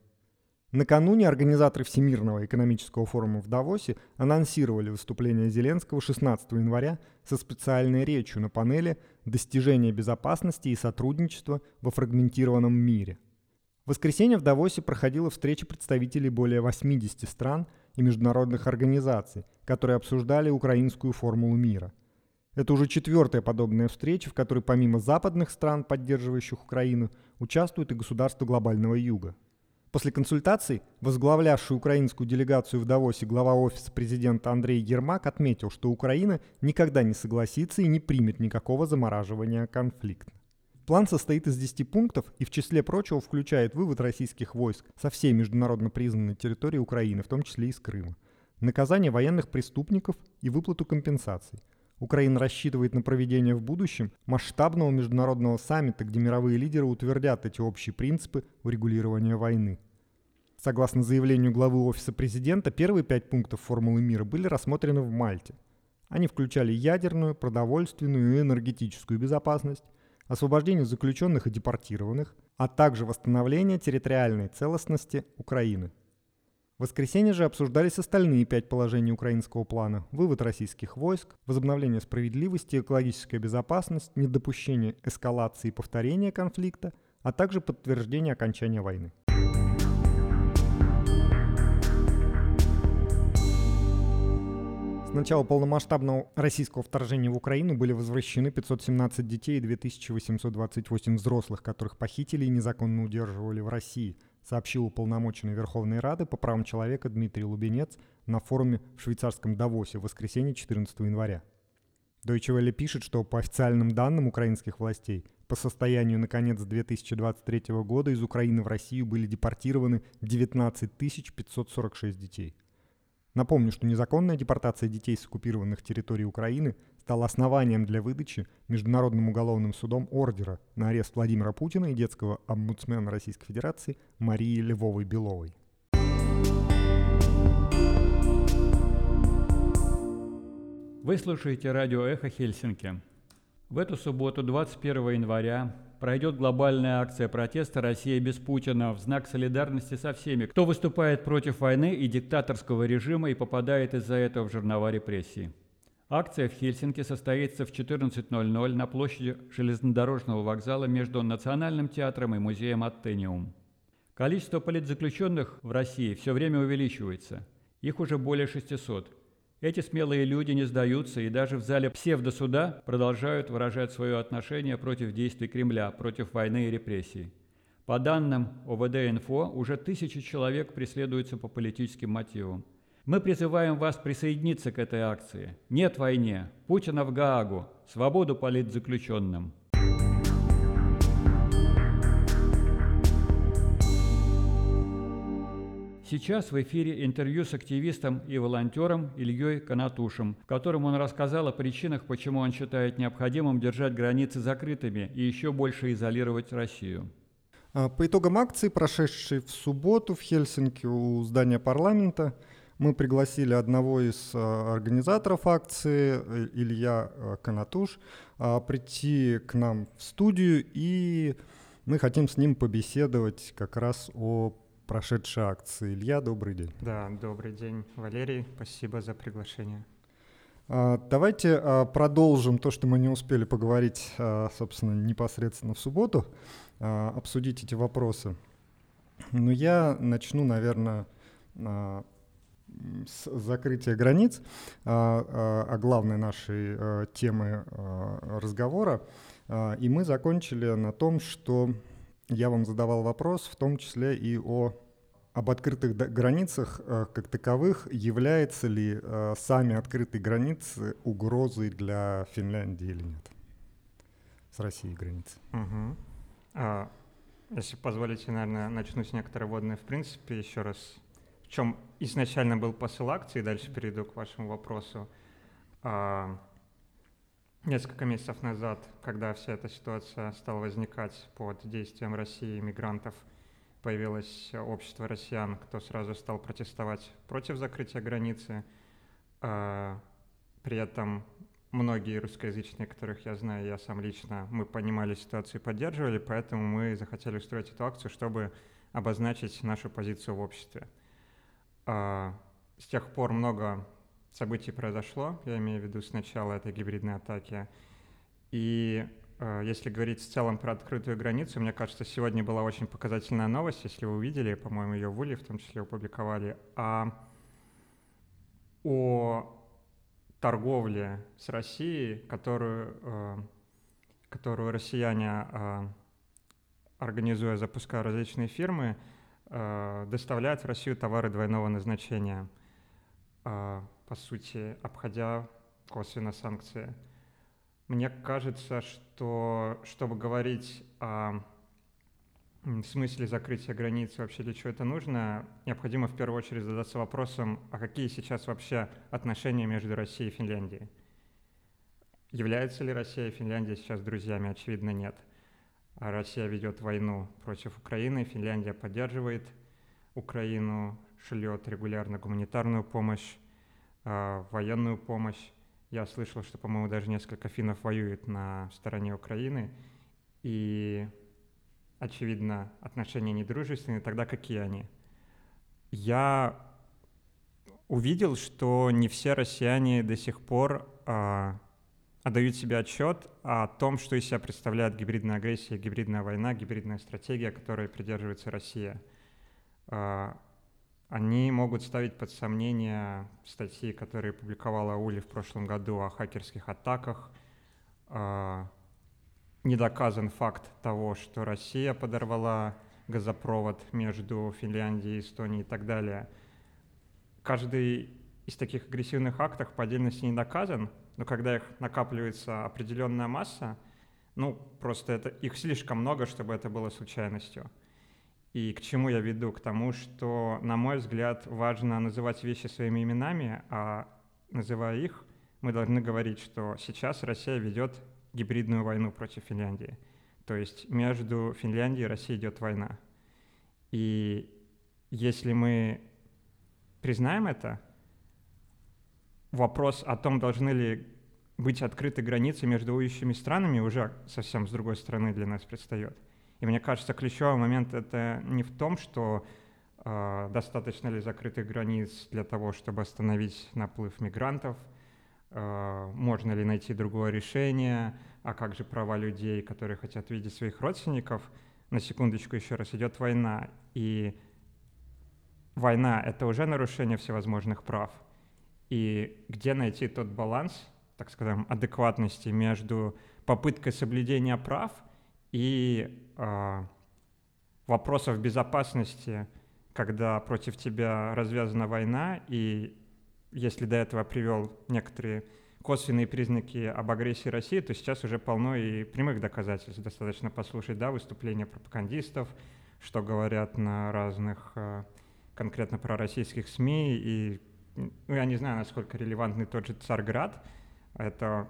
Накануне 0.75 1.29
организаторы 1.29 1.85
Всемирного 1.85 2.45
экономического 2.45 3.07
форума 3.07 3.41
в 3.41 3.47
Давосе 3.47 3.97
анонсировали 4.17 4.91
выступление 4.91 5.49
Зеленского 5.49 6.01
16 6.01 6.51
января 6.51 6.99
со 7.23 7.37
специальной 7.37 8.05
речью 8.05 8.43
на 8.43 8.49
панели 8.49 8.99
«Достижение 9.25 9.93
безопасности 9.93 10.71
и 10.71 10.75
сотрудничества 10.75 11.61
во 11.81 11.93
фрагментированном 11.93 12.75
мире», 12.75 13.19
в 13.87 13.91
воскресенье 13.91 14.37
в 14.37 14.43
Давосе 14.43 14.83
проходила 14.83 15.31
встреча 15.31 15.65
представителей 15.65 16.29
более 16.29 16.61
80 16.61 17.29
стран 17.29 17.69
и 17.95 18.03
международных 18.03 18.67
организаций, 18.67 19.45
которые 19.65 19.95
обсуждали 19.95 20.51
украинскую 20.51 21.13
формулу 21.13 21.55
мира. 21.55 21.93
Это 22.57 22.73
уже 22.73 22.89
четвертая 22.89 23.43
подобная 23.43 23.87
встреча, 23.87 24.29
в 24.29 24.35
которой 24.35 24.61
помимо 24.61 24.99
западных 24.99 25.51
стран, 25.51 25.85
поддерживающих 25.85 26.65
Украину, 26.65 27.13
участвуют 27.39 27.93
и 27.93 27.95
государства 27.95 28.45
глобального 28.45 28.95
юга. 28.95 29.37
После 29.95 30.11
консультаций 30.11 30.83
возглавлявший 31.01 31.77
украинскую 31.77 32.27
делегацию 32.27 32.81
в 32.81 32.85
Давосе 32.85 33.27
глава 33.27 33.55
офиса 33.55 33.93
президента 33.93 34.51
Андрей 34.51 34.81
Ермак 34.83 35.25
отметил, 35.29 35.71
что 35.71 35.89
Украина 35.89 36.41
никогда 36.63 37.05
не 37.05 37.15
согласится 37.15 37.81
и 37.81 37.87
не 37.87 38.01
примет 38.01 38.41
никакого 38.41 38.89
замораживания 38.89 39.69
конфликта. 39.69 40.33
План 40.85 41.07
состоит 41.07 41.47
из 41.47 41.57
10 41.57 41.89
пунктов 41.89 42.25
и 42.41 42.45
в 42.45 42.51
числе 42.51 42.83
прочего 42.83 43.21
включает 43.21 43.77
вывод 43.77 44.01
российских 44.01 44.57
войск 44.57 44.85
со 45.01 45.11
всей 45.11 45.33
международно 45.33 45.91
признанной 45.91 46.35
территории 46.35 46.79
Украины, 46.79 47.23
в 47.23 47.29
том 47.29 47.45
числе 47.45 47.69
из 47.69 47.79
Крыма, 47.79 48.17
наказание 48.59 49.13
военных 49.13 49.49
преступников 49.49 50.17
и 50.41 50.51
выплату 50.51 50.85
компенсаций. 50.85 51.61
Украина 52.01 52.41
рассчитывает 52.41 52.95
на 52.95 53.03
проведение 53.03 53.55
в 53.55 53.63
будущем 53.63 54.11
масштабного 54.27 54.91
международного 54.91 55.57
саммита, 55.57 56.05
где 56.05 56.19
мировые 56.19 56.59
лидеры 56.59 56.85
утвердят 56.85 57.47
эти 57.47 57.61
общие 57.61 57.95
принципы 57.95 58.45
урегулирования 58.65 59.37
войны. 59.37 59.79
Согласно 60.65 61.03
заявлению 61.03 61.53
главы 61.53 61.85
Офиса 61.85 62.11
президента, 62.11 62.71
первые 62.71 63.05
пять 63.05 63.29
пунктов 63.29 63.61
формулы 63.61 64.01
мира 64.01 64.25
были 64.25 64.47
рассмотрены 64.47 65.03
в 65.03 65.11
Мальте. 65.11 65.55
Они 66.09 66.27
включали 66.27 66.73
ядерную, 66.73 67.35
продовольственную 67.35 68.39
и 68.39 68.41
энергетическую 68.41 69.21
безопасность, 69.21 69.85
освобождение 70.27 70.87
заключенных 70.87 71.47
и 71.47 71.51
депортированных, 71.51 72.35
а 72.57 72.67
также 72.67 73.05
восстановление 73.05 73.79
территориальной 73.79 74.49
целостности 74.49 75.27
Украины. 75.37 75.93
В 76.79 76.85
воскресенье 76.85 77.35
же 77.35 77.45
обсуждались 77.45 77.99
остальные 77.99 78.47
пять 78.47 78.71
положений 78.71 79.13
украинского 79.13 79.65
плана. 79.65 80.07
Вывод 80.13 80.41
российских 80.41 80.97
войск, 80.97 81.37
возобновление 81.45 82.01
справедливости, 82.01 82.81
экологическая 82.81 83.37
безопасность, 83.37 84.13
недопущение 84.17 84.97
эскалации 85.05 85.69
и 85.69 85.73
повторения 85.73 86.33
конфликта, 86.33 86.95
а 87.21 87.33
также 87.33 87.61
подтверждение 87.61 88.33
окончания 88.33 88.81
войны. 88.81 89.13
Начала 95.15 95.45
полномасштабного 95.45 96.29
российского 96.35 96.83
вторжения 96.83 97.31
в 97.31 97.37
Украину 97.37 97.77
были 97.77 97.93
возвращены 97.93 98.51
517 98.51 99.27
детей 99.27 99.59
и 99.59 99.61
2828 99.61 101.17
взрослых, 101.17 101.63
которых 101.63 101.97
похитили 101.97 102.45
и 102.45 102.49
незаконно 102.49 103.05
удерживали 103.05 103.61
в 103.61 103.69
России, 103.69 104.17
сообщил 104.43 104.85
уполномоченный 104.85 105.55
Верховной 105.55 106.01
Рады 106.01 106.27
по 106.27 106.37
правам 106.37 106.65
человека 106.65 107.09
Дмитрий 107.09 107.45
Лубенец 107.45 107.97
на 108.27 108.41
форуме 108.41 108.81
в 108.97 109.01
швейцарском 109.01 109.57
Давосе 109.57 109.99
в 109.99 110.03
воскресенье 110.03 110.55
14 110.55 110.99
января. 111.01 111.43
Deutsche 112.27 112.57
Welle 112.57 112.73
пишет, 112.73 113.05
что 113.05 113.23
по 113.23 113.39
официальным 113.39 113.93
данным 113.93 114.27
украинских 114.27 114.81
властей 114.81 115.25
по 115.47 115.57
состоянию 115.57 116.19
на 116.19 116.27
конец 116.27 116.61
2023 116.61 117.75
года 117.85 118.11
из 118.11 118.23
Украины 118.23 118.63
в 118.63 118.67
Россию 118.67 119.07
были 119.07 119.27
депортированы 119.27 120.03
19 120.23 120.91
546 120.91 122.19
детей. 122.19 122.57
Напомню, 123.35 123.73
что 123.73 123.89
незаконная 123.89 124.37
депортация 124.37 124.89
детей 124.89 125.17
с 125.17 125.25
оккупированных 125.25 125.83
территорий 125.83 126.25
Украины 126.25 126.77
стала 127.01 127.27
основанием 127.27 127.85
для 127.85 128.01
выдачи 128.01 128.47
Международным 128.69 129.29
уголовным 129.29 129.75
судом 129.75 130.07
ордера 130.13 130.61
на 130.77 130.91
арест 130.91 131.17
Владимира 131.17 131.53
Путина 131.53 131.87
и 131.91 131.95
детского 131.95 132.39
омбудсмена 132.47 133.11
Российской 133.11 133.47
Федерации 133.47 133.97
Марии 134.21 134.61
Львовой-Беловой. 134.61 135.53
Вы 141.03 141.19
слушаете 141.19 141.73
радио 141.73 142.05
«Эхо 142.05 142.31
Хельсинки». 142.31 143.01
В 143.69 143.79
эту 143.79 143.97
субботу, 143.97 144.45
21 144.45 145.09
января, 145.11 145.75
пройдет 146.05 146.37
глобальная 146.37 147.01
акция 147.01 147.29
протеста 147.29 147.81
«Россия 147.81 148.21
без 148.21 148.37
Путина» 148.37 148.93
в 148.93 148.99
знак 148.99 149.27
солидарности 149.27 149.95
со 149.95 150.13
всеми, 150.13 150.45
кто 150.45 150.67
выступает 150.67 151.25
против 151.25 151.61
войны 151.61 151.95
и 151.95 152.07
диктаторского 152.09 152.83
режима 152.83 153.31
и 153.31 153.35
попадает 153.35 153.95
из-за 153.95 154.17
этого 154.17 154.47
в 154.47 154.53
жернова 154.53 154.91
репрессий. 154.91 155.49
Акция 156.11 156.51
в 156.51 156.53
Хельсинки 156.53 157.01
состоится 157.01 157.65
в 157.65 157.73
14.00 157.73 158.75
на 158.75 158.87
площади 158.87 159.39
железнодорожного 159.51 160.43
вокзала 160.43 160.85
между 160.85 161.23
Национальным 161.23 161.89
театром 161.89 162.35
и 162.35 162.39
музеем 162.39 162.85
Аттениум. 162.85 163.55
Количество 164.13 164.61
политзаключенных 164.61 165.59
в 165.63 165.73
России 165.73 166.13
все 166.13 166.35
время 166.35 166.61
увеличивается. 166.61 167.47
Их 167.81 167.99
уже 167.99 168.19
более 168.19 168.47
600. 168.47 169.11
Эти 169.65 169.81
смелые 169.81 170.27
люди 170.27 170.53
не 170.53 170.65
сдаются 170.65 171.23
и 171.23 171.31
даже 171.31 171.57
в 171.57 171.63
зале 171.63 171.89
псевдосуда 171.89 172.83
продолжают 172.85 173.49
выражать 173.49 173.93
свое 173.93 174.19
отношение 174.19 174.77
против 174.77 175.15
действий 175.15 175.49
Кремля, 175.49 175.91
против 175.91 176.35
войны 176.35 176.67
и 176.67 176.71
репрессий. 176.71 177.33
По 177.87 177.99
данным 177.99 178.49
ОВД-Инфо, 178.67 179.51
уже 179.55 179.79
тысячи 179.79 180.21
человек 180.21 180.75
преследуются 180.75 181.39
по 181.39 181.49
политическим 181.49 182.11
мотивам. 182.11 182.63
Мы 183.07 183.21
призываем 183.21 183.79
вас 183.79 183.97
присоединиться 183.97 184.71
к 184.71 184.79
этой 184.79 185.01
акции. 185.01 185.57
Нет 185.71 185.97
войне. 185.97 186.51
Путина 186.67 187.03
в 187.07 187.15
Гаагу. 187.15 187.67
Свободу 187.87 188.37
политзаключенным. 188.37 189.55
Сейчас 196.07 196.53
в 196.53 196.63
эфире 196.63 197.03
интервью 197.03 197.47
с 197.47 197.55
активистом 197.55 198.19
и 198.29 198.37
волонтером 198.37 199.11
Ильей 199.17 199.59
Конатушем, 199.59 200.37
в 200.43 200.45
котором 200.45 200.85
он 200.85 200.97
рассказал 200.97 201.49
о 201.49 201.53
причинах, 201.53 202.05
почему 202.05 202.41
он 202.41 202.53
считает 202.53 202.99
необходимым 202.99 203.59
держать 203.59 203.95
границы 203.95 204.41
закрытыми 204.41 205.11
и 205.15 205.23
еще 205.23 205.51
больше 205.51 205.95
изолировать 205.95 206.53
Россию. 206.53 207.11
А, 207.73 207.89
по 207.89 208.07
итогам 208.07 208.37
акции, 208.37 208.69
прошедшей 208.69 209.39
в 209.39 209.51
субботу 209.51 210.15
в 210.15 210.21
Хельсинки 210.21 210.85
у 210.85 211.23
здания 211.23 211.59
парламента, 211.59 212.35
мы 212.77 212.93
пригласили 212.93 213.55
одного 213.55 214.03
из 214.03 214.33
а, 214.35 214.75
организаторов 214.75 215.47
акции, 215.47 216.21
э, 216.23 216.49
Илья 216.53 217.13
а, 217.17 217.37
Конатуш, 217.37 217.99
прийти 218.37 219.39
к 219.39 219.55
нам 219.55 219.89
в 219.97 220.03
студию, 220.03 220.67
и 220.75 221.35
мы 221.87 221.99
хотим 221.99 222.29
с 222.29 222.37
ним 222.37 222.57
побеседовать 222.57 223.55
как 223.57 223.79
раз 223.79 224.11
о 224.13 224.53
прошедшей 224.87 225.45
акции. 225.45 225.95
Илья, 225.95 226.21
добрый 226.21 226.55
день. 226.55 226.73
Да, 226.81 227.09
добрый 227.21 227.53
день, 227.53 227.85
Валерий. 227.97 228.47
Спасибо 228.57 229.01
за 229.01 229.15
приглашение. 229.15 229.85
А, 230.67 230.99
давайте 231.11 231.61
а, 231.63 231.85
продолжим 231.85 232.59
то, 232.59 232.71
что 232.71 232.87
мы 232.87 232.99
не 232.99 233.09
успели 233.09 233.45
поговорить, 233.45 234.13
а, 234.19 234.49
собственно, 234.57 234.93
непосредственно 234.93 235.75
в 235.75 235.79
субботу, 235.79 236.27
обсудить 236.79 237.63
эти 237.63 237.75
вопросы. 237.75 238.35
Но 239.31 239.53
я 239.53 239.97
начну, 240.01 240.45
наверное, 240.45 241.07
с 241.55 243.31
закрытия 243.31 243.95
границ, 243.95 244.43
а 244.85 245.79
главной 245.79 246.19
нашей 246.19 247.07
темы 247.15 247.65
разговора. 248.23 249.03
И 249.79 249.89
мы 249.89 250.05
закончили 250.05 250.67
на 250.73 250.93
том, 250.93 251.21
что 251.21 251.71
я 252.29 252.51
вам 252.51 252.65
задавал 252.65 253.03
вопрос, 253.03 253.47
в 253.47 253.57
том 253.57 253.77
числе 253.77 254.17
и 254.17 254.39
о 254.39 254.73
об 255.35 255.51
открытых 255.51 255.97
границах 255.97 256.81
э, 256.87 257.07
как 257.13 257.27
таковых, 257.27 257.89
являются 257.91 258.69
ли 258.69 259.01
э, 259.03 259.35
сами 259.37 259.75
открытые 259.75 260.23
границы 260.23 260.97
угрозой 261.03 261.71
для 261.71 262.25
Финляндии 262.31 262.87
или 262.87 263.03
нет? 263.03 263.31
С 264.53 264.61
Россией 264.61 264.95
границы. 264.95 265.37
Угу. 265.53 265.97
А, 266.55 266.89
если 267.51 267.75
позволите, 267.75 268.31
наверное, 268.31 268.69
начну 268.69 269.03
с 269.03 269.13
некоторой 269.13 269.49
водной. 269.49 269.77
В 269.77 269.81
принципе, 269.81 270.39
еще 270.39 270.63
раз, 270.63 270.77
в 271.43 271.49
чем 271.49 271.77
изначально 271.99 272.57
был 272.57 272.73
посыл 272.73 273.11
акции, 273.11 273.43
дальше 273.43 273.73
перейду 273.73 274.05
к 274.05 274.15
вашему 274.15 274.49
вопросу. 274.49 275.09
А, 275.83 276.39
Несколько 277.67 278.05
месяцев 278.05 278.43
назад, 278.43 278.87
когда 279.01 279.33
вся 279.33 279.55
эта 279.55 279.71
ситуация 279.71 280.33
стала 280.33 280.59
возникать 280.59 281.31
под 281.35 281.67
действием 281.67 282.15
России 282.15 282.61
мигрантов, 282.61 283.15
появилось 283.81 284.53
общество 284.53 285.09
россиян, 285.09 285.57
кто 285.57 285.81
сразу 285.81 286.15
стал 286.15 286.39
протестовать 286.39 287.11
против 287.27 287.57
закрытия 287.57 288.03
границы. 288.03 288.65
А, 289.41 289.99
при 290.63 290.77
этом 290.77 291.25
многие 291.71 292.19
русскоязычные, 292.19 292.87
которых 292.87 293.25
я 293.25 293.35
знаю, 293.35 293.65
я 293.65 293.79
сам 293.79 294.03
лично, 294.03 294.47
мы 294.51 294.67
понимали 294.67 295.15
ситуацию 295.15 295.59
и 295.59 295.65
поддерживали, 295.65 296.19
поэтому 296.19 296.63
мы 296.63 296.97
захотели 296.97 297.39
устроить 297.39 297.71
эту 297.71 297.87
акцию, 297.87 298.11
чтобы 298.11 298.53
обозначить 298.93 299.63
нашу 299.63 299.89
позицию 299.89 300.35
в 300.35 300.41
обществе. 300.41 300.87
А, 301.87 302.39
с 302.77 302.85
тех 302.87 303.07
пор 303.15 303.33
много 303.33 303.87
событий 304.35 304.73
произошло, 304.73 305.41
я 305.47 305.57
имею 305.59 305.81
в 305.81 305.85
виду 305.85 306.03
сначала 306.03 306.55
этой 306.55 306.73
гибридной 306.73 307.15
атаки. 307.15 307.69
И 308.51 309.07
э, 309.39 309.63
если 309.65 309.91
говорить 309.91 310.21
в 310.21 310.29
целом 310.29 310.59
про 310.59 310.73
открытую 310.73 311.17
границу, 311.17 311.61
мне 311.61 311.73
кажется, 311.73 312.05
сегодня 312.05 312.43
была 312.43 312.63
очень 312.63 312.87
показательная 312.87 313.47
новость, 313.47 313.85
если 313.85 314.05
вы 314.05 314.17
увидели, 314.17 314.55
по-моему, 314.55 314.95
ее 314.95 315.09
в 315.09 315.19
Уле 315.19 315.37
в 315.37 315.45
том 315.45 315.59
числе 315.59 315.83
опубликовали, 315.83 316.57
а 316.75 317.29
о 318.83 319.61
торговле 320.41 321.25
с 321.39 321.49
Россией, 321.49 322.19
которую, 322.29 322.97
э, 323.03 323.37
которую 324.31 324.73
россияне, 324.73 325.47
э, 325.53 325.89
организуя, 326.99 327.57
запуская 327.57 328.03
различные 328.03 328.49
фирмы, 328.49 328.97
э, 329.47 330.07
доставляют 330.11 330.63
в 330.63 330.67
Россию 330.67 330.97
товары 330.97 331.31
двойного 331.31 331.69
назначения. 331.69 332.49
По 334.07 334.15
сути, 334.15 334.77
обходя 334.83 335.49
косвенно 335.89 336.33
санкции. 336.33 336.93
Мне 337.89 338.11
кажется, 338.11 338.81
что 338.81 339.81
чтобы 339.85 340.17
говорить 340.17 340.85
о 341.01 341.43
смысле 342.85 343.27
закрытия 343.27 343.75
границ, 343.75 344.17
вообще 344.17 344.43
для 344.43 344.55
чего 344.55 344.71
это 344.71 344.85
нужно, 344.85 345.47
необходимо 345.67 346.09
в 346.09 346.17
первую 346.17 346.39
очередь 346.39 346.63
задаться 346.63 346.99
вопросом, 346.99 347.61
а 347.71 347.79
какие 347.79 348.09
сейчас 348.09 348.47
вообще 348.47 348.89
отношения 349.11 349.67
между 349.67 349.95
Россией 349.95 350.31
и 350.31 350.33
Финляндией? 350.33 350.89
Являются 352.31 352.83
ли 352.83 352.93
Россия 352.93 353.29
и 353.29 353.31
Финляндия 353.31 353.77
сейчас 353.77 354.01
друзьями? 354.01 354.51
Очевидно, 354.51 354.91
нет. 354.91 355.15
А 355.97 356.11
Россия 356.11 356.47
ведет 356.47 356.81
войну 356.81 357.29
против 357.45 357.77
Украины, 357.79 358.25
Финляндия 358.25 358.73
поддерживает 358.73 359.47
Украину, 360.15 360.99
шлет 361.29 361.69
регулярно 361.69 362.19
гуманитарную 362.19 362.83
помощь, 362.83 363.37
военную 364.05 364.99
помощь. 364.99 365.53
Я 365.91 366.07
слышал, 366.07 366.43
что, 366.43 366.59
по-моему, 366.59 366.89
даже 366.89 367.09
несколько 367.09 367.49
финнов 367.49 367.83
воюют 367.83 368.27
на 368.27 368.69
стороне 368.73 369.15
Украины. 369.15 369.71
И, 370.43 371.09
очевидно, 371.99 372.73
отношения 372.81 373.33
недружественные. 373.33 374.01
Тогда 374.01 374.27
какие 374.27 374.59
они? 374.59 374.85
Я 375.91 376.61
увидел, 377.89 378.37
что 378.37 378.91
не 378.91 379.09
все 379.09 379.35
россияне 379.35 380.03
до 380.03 380.17
сих 380.17 380.41
пор 380.41 380.89
а, 381.07 381.59
отдают 382.23 382.57
себе 382.57 382.79
отчет 382.79 383.29
о 383.43 383.67
том, 383.69 383.99
что 383.99 384.17
из 384.17 384.27
себя 384.27 384.39
представляет 384.39 384.97
гибридная 384.97 385.37
агрессия, 385.37 385.77
гибридная 385.77 386.23
война, 386.23 386.55
гибридная 386.55 386.99
стратегия, 386.99 387.53
которой 387.53 387.89
придерживается 387.89 388.51
Россия. 388.51 389.01
А, 389.87 390.37
они 391.09 391.51
могут 391.51 391.83
ставить 391.83 392.17
под 392.17 392.31
сомнение 392.31 393.29
статьи, 393.45 393.93
которые 393.93 394.33
публиковала 394.33 394.97
Ули 394.97 395.21
в 395.21 395.27
прошлом 395.27 395.67
году 395.67 396.01
о 396.01 396.11
хакерских 396.11 396.69
атаках. 396.69 397.31
А, 398.09 398.69
не 399.63 399.77
доказан 399.77 400.29
факт 400.29 400.71
того, 400.83 401.15
что 401.15 401.45
Россия 401.45 401.95
подорвала 401.95 402.75
газопровод 403.09 403.81
между 403.93 404.55
Финляндией, 404.61 405.21
Эстонией 405.21 405.63
и 405.63 405.65
так 405.65 405.87
далее. 405.87 406.29
Каждый 407.43 408.11
из 408.47 408.57
таких 408.57 408.87
агрессивных 408.89 409.41
актов 409.41 409.71
по 409.73 409.85
отдельности 409.85 410.25
не 410.25 410.33
доказан, 410.33 410.91
но 411.17 411.25
когда 411.25 411.57
их 411.57 411.63
накапливается 411.79 412.65
определенная 412.65 413.29
масса, 413.29 413.77
ну, 414.35 414.55
просто 414.81 415.13
это, 415.13 415.29
их 415.29 415.57
слишком 415.57 415.99
много, 415.99 416.27
чтобы 416.27 416.55
это 416.55 416.69
было 416.69 416.91
случайностью. 416.91 417.71
И 418.55 418.73
к 418.73 418.81
чему 418.81 419.09
я 419.09 419.19
веду? 419.19 419.51
К 419.53 419.61
тому, 419.61 419.93
что, 419.93 420.61
на 420.63 420.77
мой 420.77 420.99
взгляд, 420.99 421.45
важно 421.47 421.99
называть 421.99 422.45
вещи 422.45 422.69
своими 422.69 423.03
именами, 423.03 423.63
а 423.69 424.09
называя 424.51 424.97
их, 424.99 425.25
мы 425.61 425.73
должны 425.73 426.01
говорить, 426.01 426.39
что 426.39 426.77
сейчас 426.79 427.25
Россия 427.25 427.59
ведет 427.59 428.01
гибридную 428.33 428.85
войну 428.85 429.11
против 429.11 429.43
Финляндии. 429.43 429.99
То 430.47 430.55
есть 430.55 430.89
между 430.89 431.53
Финляндией 431.61 432.05
и 432.05 432.09
Россией 432.09 432.39
идет 432.39 432.61
война. 432.61 432.97
И 433.91 434.49
если 435.11 435.53
мы 435.53 436.01
признаем 437.01 437.49
это, 437.49 437.81
вопрос 439.51 440.05
о 440.07 440.17
том, 440.17 440.39
должны 440.39 440.71
ли 440.71 441.07
быть 441.59 441.83
открыты 441.83 442.23
границы 442.23 442.69
между 442.69 442.95
воюющими 442.95 443.33
странами, 443.33 443.81
уже 443.81 444.13
совсем 444.29 444.69
с 444.69 444.71
другой 444.71 444.95
стороны 444.95 445.35
для 445.35 445.47
нас 445.47 445.65
предстает. 445.65 446.17
И 446.65 446.67
мне 446.67 446.81
кажется, 446.81 447.13
ключевой 447.13 447.57
момент 447.57 447.93
это 447.93 448.41
не 448.47 448.63
в 448.63 448.71
том, 448.71 448.97
что 448.97 449.45
э, 450.03 450.49
достаточно 450.51 451.09
ли 451.09 451.21
закрытых 451.21 451.67
границ 451.67 452.27
для 452.31 452.43
того, 452.43 452.73
чтобы 452.73 453.03
остановить 453.03 453.69
наплыв 453.75 454.19
мигрантов, 454.19 454.79
э, 455.51 456.11
можно 456.15 456.53
ли 456.53 456.65
найти 456.65 456.95
другое 456.95 457.31
решение, 457.31 458.19
а 458.43 458.55
как 458.55 458.75
же 458.75 458.83
права 458.83 459.19
людей, 459.19 459.61
которые 459.61 459.99
хотят 459.99 460.31
видеть 460.31 460.55
своих 460.55 460.81
родственников. 460.81 461.43
На 461.91 462.01
секундочку 462.01 462.57
еще 462.57 462.77
раз, 462.77 462.95
идет 462.95 463.21
война, 463.21 463.69
и 463.93 464.35
война— 465.75 466.19
это 466.25 466.47
уже 466.47 466.65
нарушение 466.65 467.19
всевозможных 467.19 467.83
прав. 467.83 468.11
И 468.89 469.45
где 469.51 469.75
найти 469.75 470.09
тот 470.09 470.29
баланс, 470.29 470.89
так 471.19 471.29
скажем, 471.29 471.67
адекватности 471.69 472.49
между 472.49 473.15
попыткой 473.45 473.93
соблюдения 473.93 474.57
прав 474.57 474.93
и 475.53 476.24
вопросов 477.87 478.39
безопасности 478.39 479.47
когда 479.95 480.41
против 480.41 480.77
тебя 480.77 481.35
развязана 481.35 481.87
война, 481.87 482.41
и 482.49 482.95
если 483.53 483.87
до 483.87 483.97
этого 483.97 484.25
привел 484.25 484.71
некоторые 484.89 485.45
косвенные 485.83 486.27
признаки 486.27 486.85
об 486.87 487.11
агрессии 487.11 487.49
России, 487.49 487.81
то 487.81 487.95
сейчас 487.95 488.25
уже 488.25 488.39
полно 488.39 488.75
и 488.75 489.05
прямых 489.05 489.41
доказательств. 489.41 490.03
Достаточно 490.03 490.51
послушать 490.51 490.99
да, 490.99 491.11
выступления 491.13 491.65
пропагандистов, 491.65 492.49
что 493.01 493.23
говорят 493.23 493.79
на 493.79 494.11
разных 494.11 494.73
э, 494.75 495.05
конкретно 495.55 495.99
пророссийских 495.99 496.67
СМИ. 496.69 497.15
И 497.17 497.61
ну, 497.95 498.11
я 498.35 498.47
не 498.47 498.57
знаю, 498.57 498.79
насколько 498.79 499.17
релевантный 499.17 499.67
тот 499.67 499.87
же 499.87 499.93
Царград. 499.93 500.61
Это, 501.17 501.69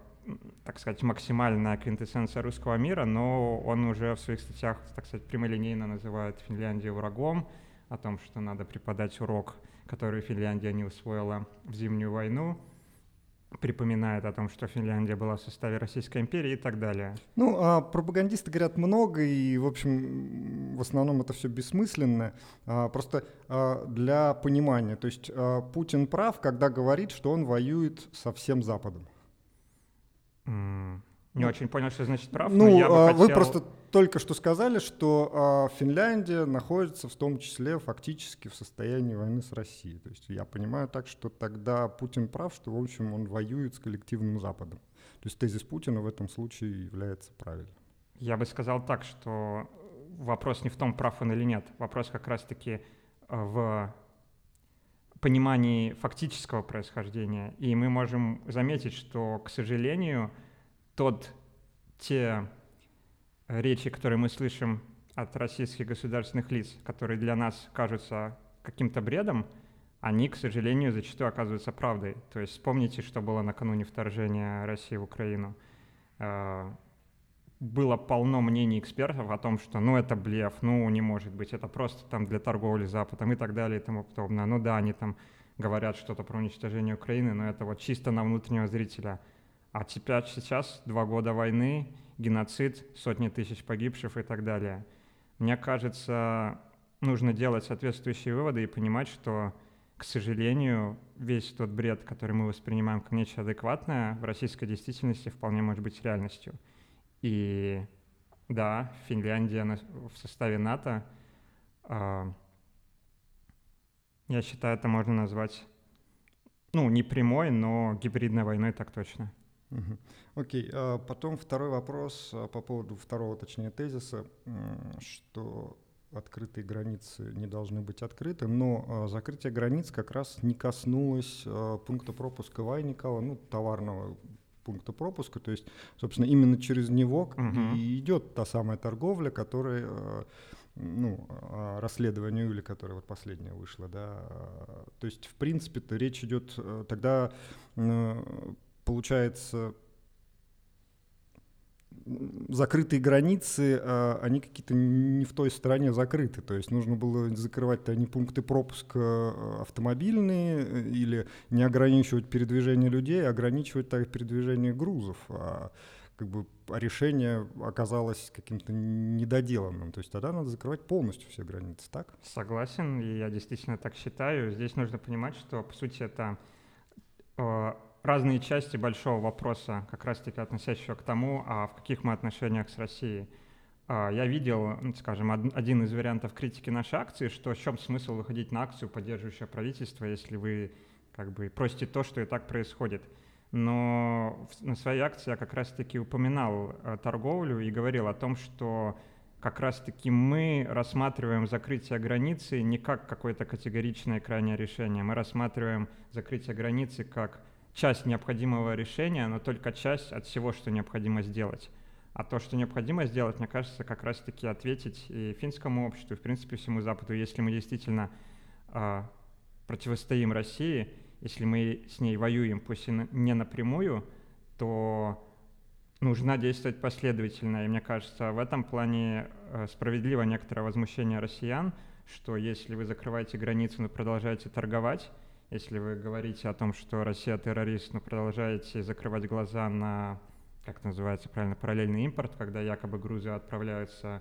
так 0.64 0.78
сказать, 0.78 1.02
максимальная 1.02 1.76
квинтэссенция 1.76 2.42
русского 2.42 2.76
мира, 2.76 3.04
но 3.04 3.58
он 3.60 3.84
уже 3.86 4.14
в 4.14 4.20
своих 4.20 4.40
статьях, 4.40 4.78
так 4.94 5.06
сказать, 5.06 5.26
прямолинейно 5.26 5.86
называет 5.86 6.40
Финляндию 6.48 6.94
врагом, 6.94 7.48
о 7.88 7.98
том, 7.98 8.18
что 8.18 8.40
надо 8.40 8.64
преподать 8.64 9.20
урок, 9.20 9.56
который 9.86 10.20
Финляндия 10.20 10.72
не 10.72 10.84
усвоила 10.84 11.46
в 11.64 11.74
Зимнюю 11.74 12.10
войну 12.10 12.58
припоминает 13.60 14.24
о 14.24 14.32
том, 14.32 14.48
что 14.48 14.66
Финляндия 14.66 15.16
была 15.16 15.36
в 15.36 15.40
составе 15.40 15.78
Российской 15.78 16.20
империи 16.20 16.52
и 16.52 16.56
так 16.56 16.78
далее. 16.78 17.14
Ну, 17.36 17.56
а 17.60 17.80
пропагандисты 17.80 18.50
говорят 18.50 18.76
много, 18.76 19.22
и, 19.22 19.56
в 19.58 19.66
общем, 19.66 20.76
в 20.76 20.80
основном 20.80 21.20
это 21.20 21.32
все 21.32 21.48
бессмысленно. 21.48 22.32
А, 22.66 22.88
просто 22.88 23.24
а, 23.48 23.84
для 23.86 24.34
понимания, 24.34 24.96
то 24.96 25.06
есть 25.06 25.30
а, 25.34 25.62
Путин 25.62 26.06
прав, 26.06 26.40
когда 26.40 26.68
говорит, 26.68 27.10
что 27.10 27.30
он 27.30 27.44
воюет 27.44 28.08
со 28.12 28.32
всем 28.32 28.62
Западом. 28.62 29.06
Не 30.46 31.42
ну, 31.42 31.48
очень 31.48 31.66
понял, 31.66 31.90
что 31.90 32.04
значит 32.04 32.30
прав. 32.30 32.52
Ну, 32.52 32.78
я 32.78 32.88
бы 32.88 33.08
а, 33.08 33.12
вы 33.12 33.28
просто 33.28 33.60
только 33.90 34.20
что 34.20 34.34
сказали, 34.34 34.78
что 34.78 35.30
а, 35.32 35.68
Финляндия 35.76 36.44
находится 36.44 37.08
в 37.08 37.14
том 37.16 37.38
числе 37.38 37.78
фактически 37.80 38.46
в 38.46 38.54
состоянии 38.54 39.16
войны 39.16 39.42
с 39.42 39.52
Россией. 39.52 39.98
То 39.98 40.10
есть 40.10 40.28
я 40.28 40.44
понимаю 40.44 40.88
так, 40.88 41.08
что 41.08 41.28
тогда 41.28 41.88
Путин 41.88 42.28
прав, 42.28 42.54
что, 42.54 42.70
в 42.70 42.80
общем, 42.80 43.12
он 43.12 43.26
воюет 43.26 43.74
с 43.74 43.80
коллективным 43.80 44.40
Западом. 44.40 44.78
То 45.20 45.26
есть 45.26 45.38
тезис 45.38 45.62
Путина 45.64 46.00
в 46.00 46.06
этом 46.06 46.28
случае 46.28 46.84
является 46.84 47.32
правильным. 47.32 47.74
Я 48.20 48.36
бы 48.36 48.46
сказал 48.46 48.84
так, 48.84 49.02
что 49.02 49.68
вопрос 50.18 50.62
не 50.62 50.70
в 50.70 50.76
том, 50.76 50.94
прав 50.94 51.20
он 51.20 51.32
или 51.32 51.42
нет. 51.42 51.66
Вопрос 51.78 52.10
как 52.10 52.28
раз-таки 52.28 52.80
в 53.28 53.92
понимании 55.24 55.92
фактического 55.92 56.60
происхождения. 56.60 57.54
И 57.58 57.74
мы 57.74 57.88
можем 57.88 58.42
заметить, 58.46 58.92
что, 58.92 59.38
к 59.38 59.48
сожалению, 59.48 60.30
тот, 60.96 61.32
те 61.98 62.46
речи, 63.48 63.88
которые 63.88 64.18
мы 64.18 64.28
слышим 64.28 64.82
от 65.14 65.34
российских 65.36 65.86
государственных 65.86 66.52
лиц, 66.52 66.76
которые 66.84 67.18
для 67.18 67.34
нас 67.36 67.70
кажутся 67.72 68.36
каким-то 68.60 69.00
бредом, 69.00 69.46
они, 70.02 70.28
к 70.28 70.36
сожалению, 70.36 70.92
зачастую 70.92 71.28
оказываются 71.28 71.72
правдой. 71.72 72.16
То 72.30 72.40
есть 72.40 72.52
вспомните, 72.52 73.00
что 73.00 73.22
было 73.22 73.40
накануне 73.40 73.84
вторжения 73.84 74.66
России 74.66 74.96
в 74.96 75.04
Украину. 75.04 75.54
Было 77.60 77.96
полно 77.96 78.40
мнений 78.40 78.78
экспертов 78.78 79.30
о 79.30 79.38
том, 79.38 79.58
что 79.58 79.80
ну 79.80 79.96
это 79.96 80.16
блеф, 80.16 80.54
ну 80.60 80.88
не 80.90 81.00
может 81.00 81.32
быть, 81.32 81.52
это 81.52 81.68
просто 81.68 82.04
там 82.10 82.26
для 82.26 82.38
торговли 82.38 82.84
Западом 82.84 83.32
и 83.32 83.36
так 83.36 83.54
далее 83.54 83.80
и 83.80 83.82
тому 83.82 84.04
подобное. 84.04 84.44
Ну 84.46 84.58
да, 84.58 84.76
они 84.76 84.92
там 84.92 85.16
говорят 85.56 85.96
что-то 85.96 86.24
про 86.24 86.38
уничтожение 86.38 86.94
Украины, 86.94 87.32
но 87.32 87.48
это 87.48 87.64
вот 87.64 87.78
чисто 87.78 88.10
на 88.10 88.24
внутреннего 88.24 88.66
зрителя– 88.66 89.20
а 89.74 89.82
теперь 89.82 90.24
сейчас 90.26 90.80
два 90.86 91.04
года 91.04 91.32
войны, 91.32 91.92
геноцид, 92.16 92.86
сотни 92.94 93.28
тысяч 93.28 93.64
погибших 93.64 94.16
и 94.16 94.22
так 94.22 94.44
далее. 94.44 94.86
Мне 95.40 95.56
кажется, 95.56 96.60
нужно 97.00 97.32
делать 97.32 97.64
соответствующие 97.64 98.36
выводы 98.36 98.62
и 98.62 98.66
понимать, 98.68 99.08
что, 99.08 99.52
к 99.96 100.04
сожалению, 100.04 100.96
весь 101.16 101.50
тот 101.50 101.70
бред, 101.70 102.04
который 102.04 102.36
мы 102.36 102.46
воспринимаем 102.46 103.00
как 103.00 103.10
нечто 103.10 103.40
адекватное, 103.40 104.14
в 104.20 104.22
российской 104.22 104.66
действительности 104.66 105.28
вполне 105.28 105.60
может 105.60 105.82
быть 105.82 106.00
реальностью. 106.04 106.54
И 107.24 107.82
да, 108.50 108.92
Финляндия 109.08 109.64
в 109.64 110.14
составе 110.18 110.58
НАТО, 110.58 111.02
а, 111.84 112.30
я 114.28 114.42
считаю, 114.42 114.76
это 114.76 114.88
можно 114.88 115.14
назвать, 115.14 115.64
ну, 116.74 116.90
не 116.90 117.02
прямой, 117.02 117.50
но 117.50 117.94
гибридной 117.94 118.42
войной 118.44 118.72
так 118.72 118.90
точно. 118.90 119.32
Окей, 120.34 120.68
а 120.70 120.98
потом 120.98 121.38
второй 121.38 121.70
вопрос 121.70 122.28
а, 122.34 122.46
по 122.46 122.60
поводу 122.60 122.94
второго, 122.94 123.38
точнее, 123.38 123.70
тезиса, 123.70 124.26
что 124.98 125.78
открытые 126.12 126.62
границы 126.62 127.32
не 127.36 127.46
должны 127.46 127.80
быть 127.80 128.02
открыты, 128.02 128.48
но 128.48 129.06
закрытие 129.06 129.50
границ 129.50 129.90
как 129.90 130.10
раз 130.10 130.42
не 130.42 130.52
коснулось 130.52 131.48
пункта 131.86 132.12
пропуска 132.12 132.62
Вайникова, 132.62 133.22
ну, 133.22 133.36
товарного 133.36 134.14
пункта 134.64 134.92
пропуска, 134.92 135.40
то 135.40 135.50
есть, 135.50 135.66
собственно, 135.96 136.26
именно 136.26 136.60
через 136.60 136.88
него 136.88 137.32
угу. 137.36 137.76
и 137.76 137.98
идет 137.98 138.34
та 138.34 138.44
самая 138.44 138.76
торговля, 138.76 139.30
которая 139.30 140.24
ну, 140.76 141.28
расследованию 141.80 142.50
или 142.50 142.60
которое 142.60 142.94
вот 142.94 143.04
последнее 143.04 143.52
вышло, 143.52 143.88
да, 143.88 144.26
то 144.98 145.06
есть, 145.06 145.26
в 145.26 145.34
принципе-то 145.34 145.96
речь 145.96 146.24
идет 146.24 146.58
тогда 146.88 147.30
получается, 148.84 149.74
закрытые 152.48 153.00
границы, 153.00 153.80
а, 153.82 154.18
они 154.22 154.40
какие-то 154.40 154.74
не 154.74 155.24
в 155.24 155.32
той 155.32 155.50
стране 155.50 155.92
закрыты. 155.92 156.42
То 156.42 156.54
есть 156.54 156.70
нужно 156.70 156.96
было 156.96 157.34
закрывать-то 157.34 157.94
не 157.96 158.06
пункты 158.06 158.42
пропуска 158.42 158.98
а, 158.98 159.58
автомобильные 159.62 160.58
э, 160.58 160.88
или 160.88 161.26
не 161.50 161.62
ограничивать 161.62 162.28
передвижение 162.28 162.90
людей, 162.90 163.26
а 163.26 163.30
ограничивать 163.30 163.88
так 163.88 164.08
передвижение 164.08 164.74
грузов. 164.74 165.16
А 165.28 165.70
как 166.16 166.28
бы 166.28 166.46
решение 166.68 167.48
оказалось 167.60 168.30
каким-то 168.34 168.72
недоделанным. 168.72 169.90
То 169.90 170.00
есть 170.00 170.12
тогда 170.12 170.32
надо 170.32 170.48
закрывать 170.48 170.86
полностью 170.86 171.28
все 171.30 171.42
границы, 171.42 171.88
так? 171.90 172.14
Согласен, 172.22 173.00
и 173.00 173.18
я 173.18 173.30
действительно 173.30 173.78
так 173.78 173.94
считаю. 173.94 174.52
Здесь 174.52 174.76
нужно 174.76 174.98
понимать, 174.98 175.36
что, 175.36 175.62
по 175.62 175.72
сути, 175.72 176.02
это 176.02 176.38
разные 178.04 178.38
части 178.38 178.76
большого 178.76 179.20
вопроса, 179.20 179.86
как 179.90 180.04
раз-таки 180.04 180.40
относящего 180.40 180.94
к 180.94 181.02
тому, 181.02 181.42
а 181.46 181.66
в 181.66 181.74
каких 181.74 182.04
мы 182.04 182.12
отношениях 182.12 182.68
с 182.68 182.78
Россией. 182.78 183.26
А, 183.88 184.10
я 184.10 184.26
видел, 184.26 184.76
ну, 184.80 184.94
скажем, 184.94 185.30
один 185.30 185.82
из 185.82 185.92
вариантов 185.92 186.34
критики 186.34 186.68
нашей 186.68 186.98
акции, 186.98 187.28
что 187.28 187.54
в 187.54 187.58
чем 187.58 187.78
смысл 187.78 188.14
выходить 188.14 188.52
на 188.52 188.62
акцию, 188.62 188.90
поддерживающее 188.90 189.46
правительство, 189.46 190.04
если 190.04 190.36
вы 190.36 190.72
как 191.12 191.32
бы 191.32 191.48
просите 191.48 191.86
то, 191.86 192.02
что 192.02 192.20
и 192.20 192.26
так 192.26 192.46
происходит. 192.46 193.02
Но 193.52 194.48
на 194.60 194.74
своей 194.74 195.00
акции 195.00 195.30
я 195.30 195.36
как 195.36 195.54
раз-таки 195.54 195.98
упоминал 195.98 196.74
э, 196.82 196.98
торговлю 197.02 197.60
и 197.60 197.70
говорил 197.70 198.08
о 198.08 198.14
том, 198.14 198.36
что 198.36 198.98
как 199.40 199.60
раз-таки 199.60 200.10
мы 200.10 200.66
рассматриваем 200.68 201.46
закрытие 201.46 201.98
границы 201.98 202.62
не 202.62 202.78
как 202.78 203.06
какое-то 203.06 203.44
категоричное 203.44 204.18
крайнее 204.18 204.56
решение. 204.56 205.04
Мы 205.04 205.14
рассматриваем 205.14 205.88
закрытие 206.10 206.56
границы 206.56 207.04
как 207.04 207.40
часть 207.74 208.06
необходимого 208.06 208.74
решения, 208.74 209.26
но 209.26 209.38
только 209.38 209.72
часть 209.72 210.12
от 210.12 210.24
всего, 210.26 210.52
что 210.52 210.70
необходимо 210.70 211.22
сделать. 211.22 211.70
А 212.12 212.22
то, 212.22 212.38
что 212.38 212.56
необходимо 212.56 213.06
сделать, 213.06 213.38
мне 213.38 213.48
кажется, 213.48 213.82
как 213.82 214.04
раз-таки 214.04 214.46
ответить 214.46 215.06
и 215.08 215.32
финскому 215.40 215.88
обществу, 215.88 216.14
и, 216.14 216.16
в 216.16 216.22
принципе, 216.22 216.56
всему 216.56 216.80
Западу, 216.80 217.12
если 217.12 217.42
мы 217.42 217.50
действительно 217.50 218.08
э, 218.68 219.02
противостоим 219.66 220.32
России, 220.32 220.88
если 221.20 221.44
мы 221.44 221.82
с 221.88 222.00
ней 222.00 222.16
воюем, 222.16 222.60
пусть 222.60 222.86
и 222.86 222.92
не 222.92 223.34
напрямую, 223.34 224.04
то 224.58 225.20
нужно 226.00 226.38
действовать 226.38 226.80
последовательно. 226.80 227.64
И 227.64 227.68
мне 227.68 227.80
кажется, 227.80 228.30
в 228.30 228.38
этом 228.38 228.62
плане 228.62 229.26
э, 229.50 229.66
справедливо 229.68 230.22
некоторое 230.22 230.62
возмущение 230.62 231.18
россиян, 231.18 231.72
что 232.06 232.36
если 232.36 232.76
вы 232.76 232.84
закрываете 232.84 233.38
границу, 233.38 233.82
но 233.82 233.88
продолжаете 233.88 234.50
торговать, 234.50 235.10
если 235.54 235.78
вы 235.78 235.94
говорите 235.94 236.48
о 236.48 236.52
том, 236.52 236.72
что 236.72 237.04
Россия 237.04 237.38
террорист, 237.38 237.94
но 237.94 238.00
продолжаете 238.00 238.82
закрывать 238.82 239.28
глаза 239.28 239.68
на, 239.68 240.18
как 240.64 240.82
называется 240.82 241.28
правильно, 241.28 241.54
параллельный 241.54 242.04
импорт, 242.06 242.34
когда 242.36 242.60
якобы 242.60 242.98
грузы 242.98 243.30
отправляются 243.30 244.20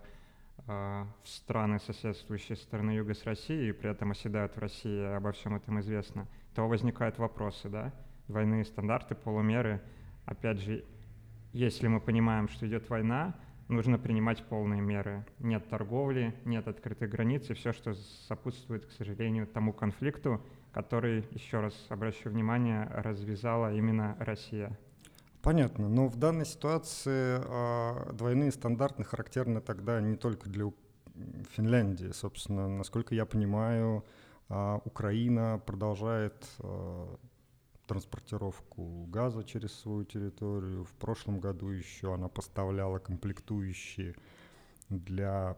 э, 0.67 1.05
в 1.23 1.27
страны, 1.27 1.79
соседствующие 1.79 2.55
стороны 2.55 2.91
юга 2.91 3.15
с 3.15 3.25
Россией, 3.25 3.69
и 3.69 3.71
при 3.71 3.89
этом 3.89 4.11
оседают 4.11 4.55
в 4.55 4.59
России, 4.59 5.15
обо 5.15 5.31
всем 5.31 5.55
этом 5.55 5.79
известно, 5.79 6.27
то 6.53 6.67
возникают 6.67 7.17
вопросы, 7.17 7.67
да, 7.67 7.91
двойные 8.27 8.63
стандарты, 8.63 9.15
полумеры. 9.15 9.81
Опять 10.25 10.59
же, 10.59 10.85
если 11.51 11.87
мы 11.87 11.99
понимаем, 11.99 12.47
что 12.47 12.67
идет 12.67 12.87
война, 12.91 13.33
нужно 13.69 13.97
принимать 13.97 14.43
полные 14.43 14.81
меры. 14.81 15.25
Нет 15.39 15.67
торговли, 15.67 16.35
нет 16.45 16.67
открытых 16.67 17.09
границ, 17.09 17.49
и 17.49 17.55
все, 17.55 17.73
что 17.73 17.95
сопутствует, 18.27 18.85
к 18.85 18.91
сожалению, 18.91 19.47
тому 19.47 19.73
конфликту, 19.73 20.39
который, 20.73 21.25
еще 21.31 21.59
раз 21.59 21.73
обращу 21.89 22.29
внимание, 22.29 22.85
развязала 22.93 23.73
именно 23.73 24.15
Россия. 24.19 24.77
Понятно, 25.41 25.89
но 25.89 26.07
в 26.07 26.15
данной 26.15 26.45
ситуации 26.45 27.39
э, 27.39 28.13
двойные 28.13 28.51
стандарты 28.51 29.03
характерны 29.03 29.61
тогда 29.61 29.99
не 30.01 30.15
только 30.15 30.49
для 30.49 30.71
Финляндии. 31.51 32.11
Собственно, 32.11 32.67
насколько 32.67 33.13
я 33.13 33.25
понимаю, 33.25 34.03
а, 34.49 34.81
Украина 34.85 35.61
продолжает 35.65 36.45
а, 36.59 37.17
транспортировку 37.87 39.05
газа 39.07 39.43
через 39.43 39.73
свою 39.73 40.05
территорию. 40.05 40.85
В 40.85 40.93
прошлом 40.93 41.39
году 41.39 41.69
еще 41.69 42.13
она 42.13 42.27
поставляла 42.27 42.99
комплектующие 42.99 44.15
для 44.89 45.57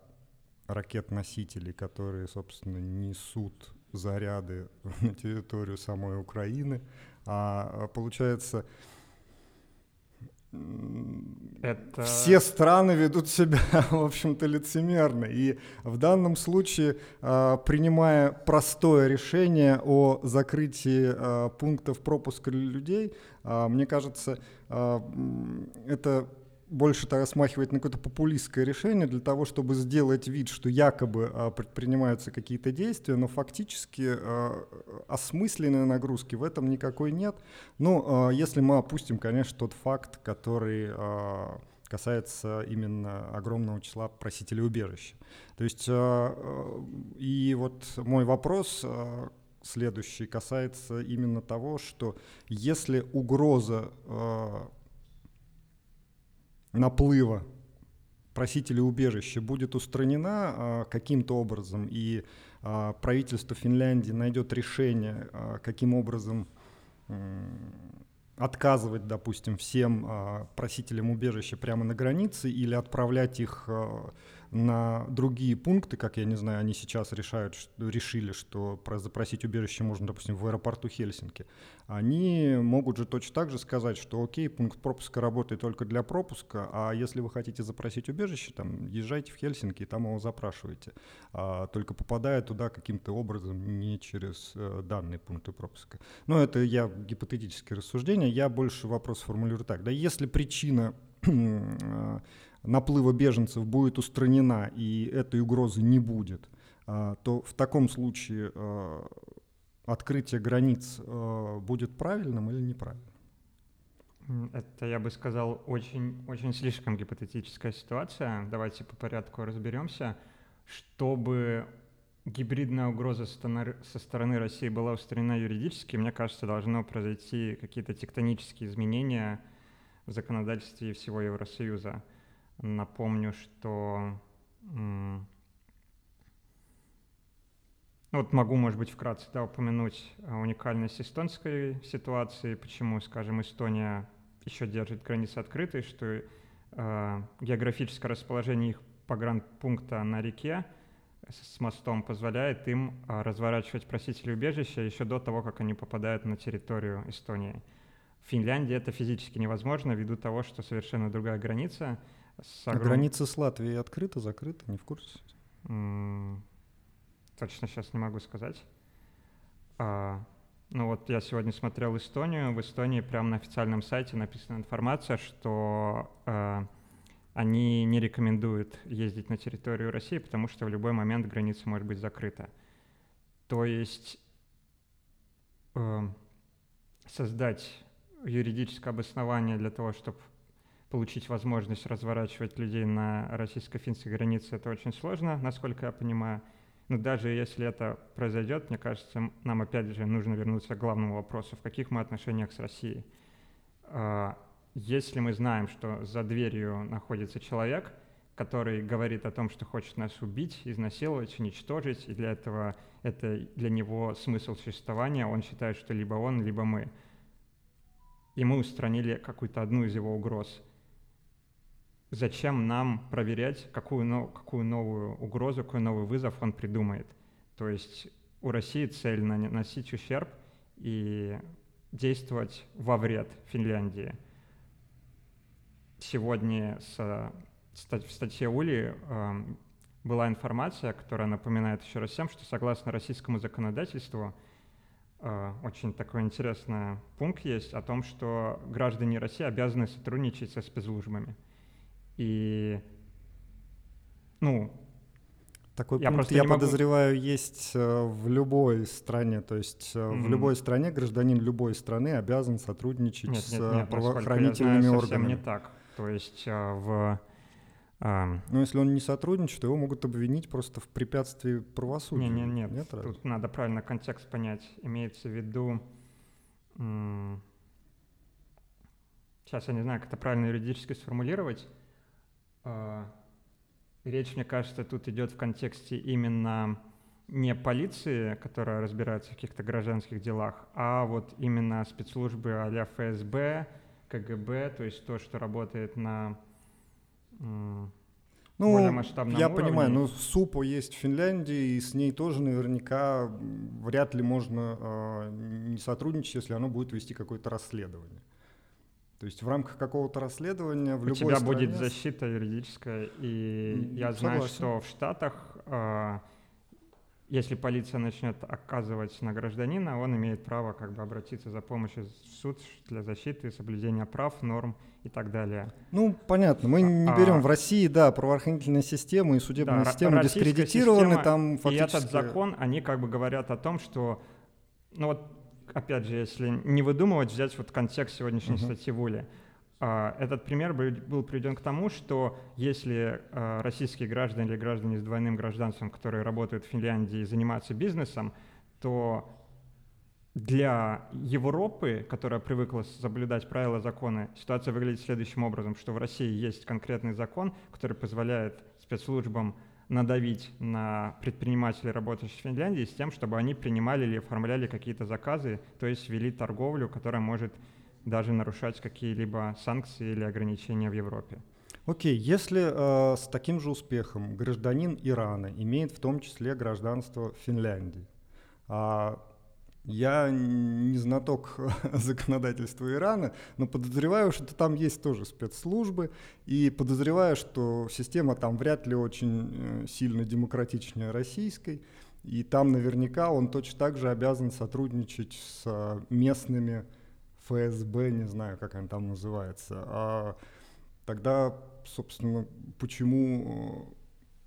ракет-носителей, 0.67 1.73
которые, 1.73 2.27
собственно, 2.27 2.77
несут 2.77 3.74
заряды 3.95 4.67
на 5.01 5.13
территорию 5.13 5.77
самой 5.77 6.19
Украины. 6.19 6.81
А 7.25 7.87
получается, 7.87 8.65
это... 11.61 12.03
Все 12.03 12.39
страны 12.39 12.91
ведут 12.91 13.27
себя, 13.27 13.59
в 13.91 14.03
общем-то, 14.03 14.45
лицемерно. 14.45 15.25
И 15.25 15.57
в 15.83 15.97
данном 15.97 16.35
случае, 16.35 16.97
а, 17.21 17.57
принимая 17.57 18.31
простое 18.31 19.07
решение 19.07 19.81
о 19.83 20.19
закрытии 20.21 21.11
а, 21.11 21.49
пунктов 21.49 22.01
пропуска 22.01 22.51
людей, 22.51 23.13
а, 23.43 23.67
мне 23.67 23.85
кажется, 23.85 24.37
это 24.69 26.27
больше 26.75 27.07
тогда 27.07 27.25
смахивает 27.25 27.71
на 27.71 27.79
какое-то 27.79 27.97
популистское 27.97 28.65
решение 28.65 29.07
для 29.07 29.21
того, 29.21 29.45
чтобы 29.45 29.75
сделать 29.75 30.27
вид, 30.27 30.49
что 30.49 30.67
якобы 30.67 31.31
а, 31.33 31.49
предпринимаются 31.49 32.31
какие-то 32.31 32.71
действия, 32.73 33.15
но 33.15 33.27
фактически 33.27 34.05
а, 34.05 34.67
осмысленной 35.07 35.85
нагрузки 35.85 36.35
в 36.35 36.43
этом 36.43 36.69
никакой 36.69 37.13
нет. 37.13 37.37
Ну, 37.77 38.03
а, 38.05 38.29
если 38.29 38.59
мы 38.59 38.77
опустим, 38.77 39.17
конечно, 39.19 39.57
тот 39.57 39.71
факт, 39.71 40.17
который 40.17 40.89
а, 40.89 41.61
касается 41.85 42.61
именно 42.67 43.29
огромного 43.29 43.79
числа 43.79 44.09
просителей 44.09 44.61
убежища. 44.61 45.15
То 45.55 45.63
есть, 45.63 45.87
и 45.87 47.55
вот 47.57 47.83
мой 47.97 48.25
вопрос 48.25 48.83
следующий 49.61 50.25
касается 50.25 50.99
именно 50.99 51.41
того, 51.41 51.77
что 51.77 52.15
если 52.49 53.05
угроза 53.13 53.91
наплыва 56.75 57.43
просителей 58.35 58.81
убежища 58.81 59.41
будет 59.41 59.73
устранена 59.73 60.29
а, 60.29 60.85
каким-то 60.85 61.37
образом, 61.37 61.87
и 61.89 62.23
а, 62.61 62.93
правительство 62.93 63.55
Финляндии 63.55 64.11
найдет 64.11 64.53
решение, 64.53 65.29
а, 65.33 65.57
каким 65.57 65.95
образом 65.95 66.47
отказывать, 68.35 69.07
допустим, 69.07 69.57
всем 69.57 70.47
просителям 70.55 71.11
убежища 71.11 71.55
прямо 71.55 71.83
на 71.83 71.93
границе 71.93 72.49
или 72.49 72.73
отправлять 72.73 73.39
их 73.39 73.69
на 74.55 75.05
другие 75.09 75.57
пункты, 75.57 75.97
как 75.97 76.15
я 76.15 76.23
не 76.23 76.35
знаю, 76.35 76.61
они 76.61 76.73
сейчас 76.73 77.11
решают, 77.11 77.69
решили, 77.77 78.31
что 78.31 78.81
запросить 78.95 79.43
убежище 79.43 79.83
можно, 79.83 80.07
допустим, 80.07 80.37
в 80.37 80.47
аэропорту 80.47 80.87
Хельсинки, 80.87 81.45
они 81.87 82.55
могут 82.61 82.95
же 82.95 83.05
точно 83.05 83.35
так 83.35 83.49
же 83.49 83.59
сказать, 83.59 83.97
что 83.97 84.23
окей, 84.23 84.47
пункт 84.47 84.79
пропуска 84.79 85.19
работает 85.19 85.59
только 85.59 85.83
для 85.83 86.03
пропуска, 86.03 86.69
а 86.71 86.93
если 86.93 87.19
вы 87.19 87.29
хотите 87.29 87.63
запросить 87.63 88.07
убежище, 88.07 88.53
там, 88.53 88.87
езжайте 88.87 89.33
в 89.33 89.35
Хельсинки 89.35 89.83
и 89.83 89.85
там 89.85 90.05
его 90.05 90.19
запрашивайте, 90.19 90.93
а, 91.33 91.67
только 91.67 91.93
попадая 91.93 92.41
туда 92.41 92.69
каким-то 92.69 93.11
образом 93.11 93.77
не 93.79 93.99
через 93.99 94.53
э, 94.55 94.81
данные 94.83 95.19
пункты 95.19 95.51
пропуска. 95.51 95.99
Но 96.27 96.39
это 96.39 96.59
я 96.59 96.87
гипотетические 96.87 97.77
рассуждения, 97.77 98.29
я 98.29 98.47
больше 98.47 98.87
вопрос 98.87 99.21
формулирую 99.21 99.65
так, 99.65 99.83
да, 99.83 99.91
если 99.91 100.27
причина 100.27 100.93
э, 101.23 102.19
наплыва 102.65 103.11
беженцев 103.11 103.65
будет 103.65 103.97
устранена 103.97 104.71
и 104.75 105.05
этой 105.05 105.39
угрозы 105.39 105.81
не 105.81 105.99
будет, 105.99 106.49
а, 106.87 107.15
то 107.23 107.41
в 107.41 107.53
таком 107.53 107.89
случае 107.89 108.51
а, 108.55 109.07
открытие 109.85 110.41
границ 110.41 110.99
а, 111.05 111.59
будет 111.59 111.97
правильным 111.97 112.51
или 112.51 112.61
неправильным? 112.61 113.15
Это, 114.53 114.87
я 114.87 114.99
бы 114.99 115.11
сказал, 115.11 115.61
очень, 115.67 116.23
очень 116.27 116.51
слишком 116.51 116.97
гипотетическая 116.97 117.71
ситуация. 117.71 118.47
Давайте 118.49 118.83
по 118.83 118.95
порядку 118.95 119.45
разберемся. 119.45 120.17
Чтобы 120.65 121.67
гибридная 122.25 122.87
угроза 122.87 123.25
со 123.27 123.99
стороны 123.99 124.39
России 124.39 124.67
была 124.69 124.93
устранена 124.93 125.37
юридически, 125.37 125.95
мне 125.95 126.11
кажется, 126.11 126.47
должно 126.47 126.83
произойти 126.83 127.55
какие-то 127.61 127.93
тектонические 127.93 128.67
изменения 128.69 129.39
в 130.07 130.11
законодательстве 130.11 130.93
всего 130.93 131.21
Евросоюза. 131.21 132.03
Напомню, 132.61 133.33
что 133.33 134.19
ну, 138.15 138.21
вот 138.21 138.31
могу, 138.33 138.55
может 138.55 138.79
быть, 138.79 138.89
вкратце 138.89 139.27
да, 139.33 139.43
упомянуть 139.43 140.15
уникальность 140.19 141.01
эстонской 141.01 141.81
ситуации, 141.83 142.55
почему, 142.55 143.01
скажем, 143.01 143.41
Эстония 143.41 144.09
еще 144.45 144.67
держит 144.67 145.03
границы 145.03 145.39
открытой, 145.39 145.81
что 145.81 146.21
э, 146.71 147.21
географическое 147.41 148.09
расположение 148.09 148.69
их 148.71 148.81
погранпункта 149.07 150.01
на 150.03 150.21
реке 150.21 150.65
с 151.27 151.59
мостом 151.59 152.03
позволяет 152.03 152.67
им 152.67 152.93
э, 153.07 153.21
разворачивать 153.21 153.85
просителей 153.85 154.33
убежища 154.33 154.81
еще 154.81 155.03
до 155.03 155.19
того, 155.19 155.41
как 155.41 155.59
они 155.59 155.73
попадают 155.73 156.25
на 156.25 156.37
территорию 156.37 157.03
Эстонии. 157.07 157.61
В 158.23 158.29
Финляндии 158.29 158.75
это 158.75 158.91
физически 158.91 159.39
невозможно 159.39 159.91
ввиду 159.91 160.15
того, 160.15 160.41
что 160.43 160.61
совершенно 160.61 161.11
другая 161.11 161.37
граница— 161.37 161.99
с 162.41 162.67
огром... 162.67 162.81
А 162.81 162.85
граница 162.85 163.25
с 163.25 163.37
Латвией 163.37 163.79
открыта, 163.79 164.19
закрыта, 164.19 164.69
не 164.69 164.77
в 164.77 164.83
курсе? 164.83 165.19
Mm, 165.63 166.37
точно 167.37 167.67
сейчас 167.67 167.93
не 167.93 167.99
могу 167.99 168.19
сказать. 168.19 168.63
А, 169.77 170.23
ну 170.69 170.87
вот 170.87 171.09
я 171.09 171.21
сегодня 171.21 171.51
смотрел 171.51 171.95
Эстонию. 171.97 172.53
В 172.53 172.61
Эстонии 172.61 173.01
прямо 173.01 173.29
на 173.29 173.35
официальном 173.37 173.81
сайте 173.81 174.15
написана 174.17 174.57
информация, 174.57 175.17
что 175.17 176.11
а, 176.25 176.67
они 177.35 177.83
не 177.83 177.99
рекомендуют 177.99 178.79
ездить 178.85 179.29
на 179.29 179.37
территорию 179.37 179.91
России, 179.91 180.17
потому 180.19 180.47
что 180.47 180.65
в 180.65 180.69
любой 180.69 180.93
момент 180.93 181.27
граница 181.27 181.67
может 181.67 181.85
быть 181.85 181.99
закрыта. 181.99 182.49
То 183.47 183.65
есть 183.65 184.17
э, 185.75 186.07
создать 187.07 187.83
юридическое 188.23 188.93
обоснование 188.93 189.57
для 189.57 189.69
того, 189.69 189.91
чтобы 189.91 190.17
получить 190.89 191.29
возможность 191.29 191.85
разворачивать 191.85 192.57
людей 192.59 192.85
на 192.85 193.27
российско-финской 193.31 194.11
границе, 194.11 194.55
это 194.55 194.69
очень 194.69 194.93
сложно, 194.93 195.37
насколько 195.37 195.87
я 195.87 195.91
понимаю. 195.91 196.41
Но 196.87 196.97
даже 196.97 197.29
если 197.29 197.67
это 197.67 197.99
произойдет, 198.15 198.69
мне 198.69 198.77
кажется, 198.77 199.31
нам 199.43 199.61
опять 199.61 199.87
же 199.87 200.05
нужно 200.05 200.35
вернуться 200.35 200.75
к 200.75 200.79
главному 200.79 201.15
вопросу, 201.15 201.55
в 201.55 201.61
каких 201.61 201.89
мы 201.89 202.01
отношениях 202.01 202.51
с 202.51 202.59
Россией. 202.59 203.03
А, 203.85 204.37
если 204.75 205.19
мы 205.19 205.33
знаем, 205.33 205.67
что 205.67 206.05
за 206.05 206.23
дверью 206.23 206.83
находится 206.83 207.39
человек, 207.39 207.91
который 208.35 208.83
говорит 208.83 209.25
о 209.25 209.31
том, 209.31 209.49
что 209.49 209.65
хочет 209.65 209.97
нас 209.97 210.21
убить, 210.21 210.61
изнасиловать, 210.65 211.39
уничтожить, 211.39 212.07
и 212.07 212.13
для 212.13 212.31
этого 212.31 212.75
это 213.01 213.39
для 213.55 213.69
него 213.69 214.13
смысл 214.13 214.55
существования, 214.55 215.25
он 215.25 215.41
считает, 215.41 215.77
что 215.77 215.93
либо 215.93 216.13
он, 216.13 216.43
либо 216.43 216.65
мы. 216.65 216.91
И 218.35 218.43
мы 218.43 218.57
устранили 218.57 219.15
какую-то 219.15 219.61
одну 219.61 219.85
из 219.85 219.95
его 219.95 220.13
угроз– 220.13 220.61
зачем 222.11 222.67
нам 222.67 223.07
проверять, 223.09 223.69
какую, 223.71 224.27
какую 224.27 224.65
новую 224.65 225.15
угрозу, 225.15 225.63
какой 225.63 225.79
новый 225.79 226.05
вызов 226.05 226.35
он 226.41 226.53
придумает. 226.53 227.07
То 227.57 227.69
есть 227.69 228.07
у 228.41 228.51
России 228.51 228.85
цель 228.85 229.23
наносить 229.23 229.91
ущерб 229.93 230.29
и 230.77 231.37
действовать 231.91 232.65
во 232.75 232.97
вред 232.97 233.29
Финляндии. 233.47 234.13
Сегодня 235.99 236.79
в 236.97 238.11
статье 238.11 238.49
Ули 238.49 238.95
э, 238.95 239.43
была 240.03 240.27
информация, 240.27 240.93
которая 240.93 241.27
напоминает 241.27 241.83
еще 241.83 241.99
раз 241.99 242.11
всем, 242.11 242.29
что 242.29 242.45
согласно 242.45 242.91
российскому 242.91 243.39
законодательству 243.39 244.33
э, 245.19 245.53
очень 245.63 245.93
такой 245.93 246.21
интересный 246.21 246.97
пункт 247.17 247.43
есть 247.45 247.73
о 247.73 247.81
том, 247.81 248.03
что 248.03 248.61
граждане 248.67 249.17
России 249.17 249.43
обязаны 249.43 249.87
сотрудничать 249.87 250.51
со 250.51 250.61
спецслужбами. 250.61 251.35
И, 252.17 252.81
ну, 254.39 254.71
такой 255.75 255.99
я 255.99 256.09
пункт, 256.09 256.31
я 256.31 256.43
могу... 256.43 256.55
подозреваю, 256.55 257.19
есть 257.19 257.71
э, 257.75 258.03
в 258.05 258.29
любой 258.29 258.85
стране. 258.85 259.41
То 259.41 259.55
есть 259.55 259.93
mm-hmm. 259.93 260.21
в 260.21 260.29
любой 260.29 260.55
стране 260.55 260.89
гражданин 260.89 261.37
любой 261.37 261.75
страны 261.75 262.15
обязан 262.15 262.59
сотрудничать 262.59 263.31
нет, 263.31 263.43
нет, 263.51 263.61
нет, 263.61 263.87
с 263.87 263.89
правоохранительными 263.89 264.81
знаю, 264.81 264.97
органами. 264.97 265.27
не 265.27 265.37
так. 265.37 265.71
То 265.97 266.07
есть 266.07 266.43
э, 266.45 266.51
в... 266.51 267.19
А... 267.99 268.39
Но 268.49 268.59
если 268.61 268.77
он 268.77 268.93
не 268.93 269.01
сотрудничает, 269.01 269.61
то 269.61 269.67
его 269.67 269.75
могут 269.75 270.05
обвинить 270.05 270.49
просто 270.49 270.79
в 270.79 270.87
препятствии 270.87 271.59
правосудию. 271.59 272.31
Нет, 272.31 272.47
нет, 272.47 272.55
нет. 272.55 272.71
нет 272.71 272.89
тут 272.89 273.03
разве? 273.03 273.19
надо 273.23 273.49
правильно 273.49 273.81
контекст 273.81 274.29
понять. 274.29 274.69
Имеется 274.81 275.27
в 275.27 275.31
виду... 275.31 275.81
Сейчас 279.45 279.67
я 279.67 279.73
не 279.73 279.81
знаю, 279.81 279.99
как 279.99 280.09
это 280.09 280.17
правильно 280.17 280.47
юридически 280.47 280.93
сформулировать. 280.93 281.67
А, 282.65 283.05
речь, 284.03 284.35
мне 284.35 284.43
кажется, 284.43 284.83
тут 284.83 285.07
идет 285.07 285.31
в 285.31 285.37
контексте 285.37 285.97
именно 285.97 286.81
не 287.27 287.55
полиции, 287.55 288.35
которая 288.35 288.81
разбирается 288.81 289.31
в 289.31 289.35
каких-то 289.35 289.63
гражданских 289.63 290.21
делах, 290.21 290.67
а 290.73 291.05
вот 291.05 291.33
именно 291.37 291.83
спецслужбы 291.85 292.51
а 292.51 292.85
ФСБ, 292.85 293.67
КГБ, 294.09 294.73
то 294.77 294.83
есть 294.83 295.05
то, 295.05 295.17
что 295.17 295.39
работает 295.39 295.95
на 295.95 296.37
ну, 297.39 297.91
более 298.57 298.91
масштабном 298.91 299.37
я 299.37 299.47
уровне. 299.47 299.63
понимаю, 299.65 299.91
но 299.91 300.07
СУПО 300.07 300.63
есть 300.63 300.93
в 300.93 300.97
Финляндии, 300.97 301.75
и 301.75 301.81
с 301.81 301.93
ней 301.93 302.11
тоже 302.11 302.41
наверняка 302.41 303.29
вряд 303.81 304.13
ли 304.13 304.21
можно 304.21 304.77
э, 304.79 305.29
не 305.69 305.77
сотрудничать, 305.77 306.35
если 306.35 306.53
оно 306.53 306.69
будет 306.69 306.93
вести 306.93 307.13
какое-то 307.13 307.49
расследование. 307.49 308.21
То 309.19 309.25
есть 309.25 309.43
в 309.43 309.47
рамках 309.47 309.77
какого-то 309.77 310.19
расследования 310.19 310.95
в 310.95 311.03
У 311.03 311.05
любой 311.05 311.15
тебя 311.15 311.35
стране... 311.37 311.45
будет 311.45 311.75
защита 311.75 312.25
юридическая, 312.25 313.09
и 313.19 313.89
я 313.93 314.11
знаю, 314.11 314.43
что 314.43 314.81
в 314.81 314.87
Штатах 314.87 315.33
э, 315.65 316.19
если 317.29 317.55
полиция 317.55 317.99
начнет 317.99 318.35
оказывать 318.43 319.19
на 319.21 319.33
гражданина, 319.33 319.99
он 319.99 320.15
имеет 320.15 320.43
право 320.43 320.73
как 320.73 320.91
бы 320.91 321.01
обратиться 321.01 321.49
за 321.49 321.61
помощью 321.61 322.05
в 322.05 322.33
суд 322.41 322.59
для 322.87 323.01
защиты, 323.01 323.51
соблюдения 323.51 324.05
прав, 324.05 324.41
норм 324.43 324.75
и 325.03 325.09
так 325.09 325.31
далее. 325.31 325.71
Ну, 325.91 326.15
понятно. 326.27 326.69
Мы 326.69 326.81
не 326.83 327.09
а, 327.09 327.17
берем 327.17 327.37
а, 327.37 327.41
в 327.41 327.47
России, 327.47 327.87
да, 327.87 328.11
правоохранительная 328.11 328.83
система 328.83 329.35
и 329.35 329.39
судебная 329.39 329.83
да, 329.83 329.91
система 329.91 330.21
дискредитированы 330.21 331.15
система, 331.15 331.23
там 331.23 331.57
фактически. 331.57 331.95
И 331.95 331.97
этот 331.97 332.11
закон, 332.11 332.55
они 332.59 332.81
как 332.81 332.99
бы 332.99 333.07
говорят 333.07 333.49
о 333.49 333.57
том, 333.57 333.79
что, 333.79 334.21
ну 334.91 335.07
вот, 335.07 335.27
опять 335.73 336.05
же, 336.05 336.15
если 336.15 336.49
не 336.63 336.81
выдумывать, 336.81 337.31
взять 337.31 337.57
вот 337.57 337.71
контекст 337.71 338.17
сегодняшней 338.17 338.55
uh-huh. 338.55 338.65
статьи 338.65 338.91
Вули, 338.91 339.25
а, 339.79 340.15
этот 340.19 340.45
пример 340.45 340.73
был 340.73 341.23
приведен 341.23 341.55
к 341.55 341.61
тому, 341.61 341.89
что 341.89 342.37
если 342.55 343.21
а, 343.31 343.61
российские 343.61 344.07
граждане 344.07 344.49
или 344.49 344.57
граждане 344.57 344.99
с 344.99 345.03
двойным 345.03 345.35
гражданством, 345.35 345.89
которые 345.89 346.23
работают 346.23 346.65
в 346.65 346.67
Финляндии, 346.67 347.23
занимаются 347.23 347.73
бизнесом, 347.73 348.33
то 348.81 349.31
для 350.33 351.07
Европы, 351.13 352.05
которая 352.09 352.39
привыкла 352.39 352.83
соблюдать 352.83 353.47
правила 353.47 353.79
закона, 353.79 354.29
ситуация 354.35 354.73
выглядит 354.73 355.01
следующим 355.01 355.43
образом, 355.43 355.75
что 355.75 355.93
в 355.93 355.97
России 355.97 356.29
есть 356.29 356.65
конкретный 356.65 357.13
закон, 357.13 357.53
который 357.71 357.95
позволяет 357.95 358.61
спецслужбам 358.81 359.55
надавить 359.89 360.51
на 360.59 361.15
предпринимателей, 361.21 361.91
работающих 361.91 362.39
в 362.39 362.41
Финляндии, 362.41 362.85
с 362.85 362.93
тем, 362.93 363.11
чтобы 363.11 363.37
они 363.37 363.53
принимали 363.53 364.05
или 364.05 364.17
оформляли 364.17 364.67
какие-то 364.67 365.05
заказы, 365.05 365.59
то 365.79 365.85
есть 365.85 366.09
вели 366.09 366.31
торговлю, 366.31 366.89
которая 366.89 367.21
может 367.21 367.53
даже 368.03 368.33
нарушать 368.33 368.81
какие-либо 368.81 369.55
санкции 369.63 370.11
или 370.11 370.23
ограничения 370.23 370.89
в 370.89 370.93
Европе. 370.93 371.41
Окей, 371.85 372.17
okay. 372.17 372.19
если 372.19 372.61
э, 372.63 373.15
с 373.15 373.27
таким 373.27 373.59
же 373.59 373.69
успехом 373.69 374.35
гражданин 374.35 374.99
Ирана 375.03 375.47
имеет 375.47 375.91
в 375.91 375.99
том 375.99 376.19
числе 376.19 376.55
гражданство 376.55 377.33
Финляндии, 377.45 378.07
а 378.67 379.19
я 379.85 380.29
не 380.31 380.97
знаток 380.97 381.59
законодательства 381.93 382.91
Ирана, 382.91 383.33
но 383.57 383.67
подозреваю, 383.67 384.31
что 384.31 384.55
там 384.55 384.73
есть 384.73 385.01
тоже 385.01 385.25
спецслужбы, 385.25 386.11
и 386.45 386.69
подозреваю, 386.69 387.35
что 387.35 387.87
система 387.91 388.35
там 388.35 388.57
вряд 388.57 388.87
ли 388.87 388.95
очень 388.95 389.83
э, 389.83 389.87
сильно 389.87 390.25
демократичнее 390.25 391.11
российской, 391.11 391.81
и 392.23 392.43
там 392.43 392.71
наверняка 392.71 393.29
он 393.29 393.49
точно 393.49 393.77
так 393.77 393.97
же 393.97 394.09
обязан 394.09 394.51
сотрудничать 394.51 395.33
с 395.33 395.63
э, 395.65 395.99
местными 396.09 396.85
ФСБ, 397.47 398.09
не 398.09 398.25
знаю, 398.25 398.57
как 398.57 398.73
она 398.75 398.87
там 398.87 399.07
называется. 399.07 399.83
А 399.87 400.37
тогда, 401.05 401.55
собственно, 401.85 402.47
почему 402.79 403.93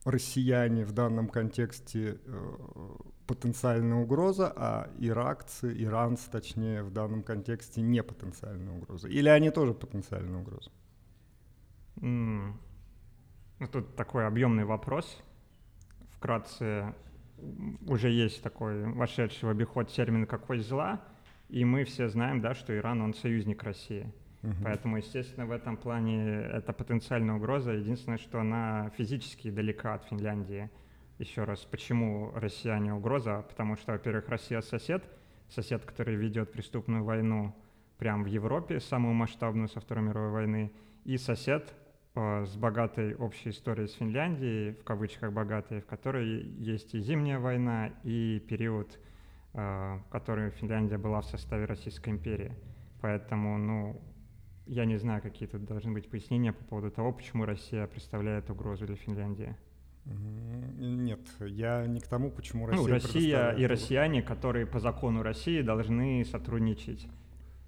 э, 0.05 0.11
россияне 0.11 0.84
в 0.84 0.91
данном 0.91 1.28
контексте 1.28 2.18
потенциальная 3.28 3.98
угроза, 3.98 4.52
а 4.56 4.90
иракцы, 4.98 5.72
иранцы, 5.72 6.30
точнее, 6.30 6.82
в 6.82 6.90
данном 6.90 7.22
контексте 7.22 7.82
не 7.82 8.02
потенциальная 8.02 8.76
угроза? 8.76 9.08
Или 9.08 9.28
они 9.28 9.50
тоже 9.50 9.74
потенциальная 9.74 10.40
угроза? 10.40 10.70
Mm. 11.96 12.54
Тут 13.70 13.94
такой 13.94 14.26
объемный 14.26 14.64
вопрос. 14.64 15.22
Вкратце, 16.16 16.94
уже 17.86 18.08
есть 18.08 18.42
такой 18.42 18.84
вошедший 18.92 19.48
в 19.48 19.50
обиход 19.50 19.90
термин 19.90 20.26
«какой 20.26 20.58
зла», 20.58 21.00
и 21.48 21.64
мы 21.64 21.84
все 21.84 22.08
знаем, 22.08 22.40
да, 22.40 22.54
что 22.54 22.76
Иран, 22.76 23.00
он 23.00 23.14
союзник 23.14 23.62
России. 23.62 24.12
Угу. 24.42 24.54
Поэтому, 24.64 24.98
естественно, 24.98 25.46
в 25.46 25.50
этом 25.50 25.76
плане 25.76 26.42
это 26.42 26.72
потенциальная 26.72 27.36
угроза. 27.36 27.72
Единственное, 27.72 28.18
что 28.18 28.40
она 28.40 28.90
физически 28.96 29.50
далека 29.50 29.94
от 29.94 30.04
Финляндии. 30.04 30.70
Еще 31.18 31.44
раз, 31.44 31.60
почему 31.64 32.32
россияне 32.34 32.94
угроза? 32.94 33.44
Потому 33.48 33.76
что, 33.76 33.92
во-первых, 33.92 34.28
Россия 34.28 34.60
сосед, 34.60 35.04
сосед, 35.48 35.84
который 35.84 36.14
ведет 36.14 36.52
преступную 36.52 37.04
войну 37.04 37.54
прямо 37.98 38.24
в 38.24 38.26
Европе, 38.26 38.80
самую 38.80 39.14
масштабную 39.14 39.68
со 39.68 39.80
Второй 39.80 40.04
мировой 40.04 40.30
войны, 40.30 40.72
и 41.04 41.16
сосед 41.16 41.74
э, 42.14 42.44
с 42.44 42.56
богатой 42.56 43.14
общей 43.16 43.50
историей 43.50 43.88
с 43.88 43.94
Финляндией, 43.94 44.74
в 44.74 44.84
кавычках 44.84 45.32
богатой, 45.32 45.80
в 45.80 45.86
которой 45.86 46.42
есть 46.42 46.94
и 46.94 47.00
зимняя 47.00 47.38
война, 47.38 47.90
и 48.04 48.38
период 48.48 48.98
Э, 49.54 49.98
в 50.06 50.10
которой 50.10 50.50
Финляндия 50.50 50.98
была 50.98 51.20
в 51.20 51.24
составе 51.24 51.64
Российской 51.64 52.10
империи. 52.10 52.54
Поэтому, 53.00 53.58
ну, 53.58 54.00
я 54.66 54.84
не 54.84 54.96
знаю, 54.96 55.22
какие 55.22 55.48
тут 55.48 55.64
должны 55.64 55.90
быть 55.90 56.08
пояснения 56.08 56.52
по 56.52 56.62
поводу 56.64 56.90
того, 56.90 57.12
почему 57.12 57.44
Россия 57.44 57.86
представляет 57.86 58.50
угрозу 58.50 58.86
для 58.86 58.94
Финляндии. 58.96 59.56
Нет, 60.78 61.20
я 61.40 61.86
не 61.86 62.00
к 62.00 62.06
тому, 62.06 62.30
почему 62.30 62.66
Россия. 62.66 62.86
Ну, 62.86 62.92
Россия 62.92 63.50
и 63.50 63.66
россияне, 63.66 64.22
которые 64.22 64.66
по 64.66 64.78
закону 64.78 65.22
России 65.22 65.61
должны 65.61 66.24
сотрудничать 66.24 67.09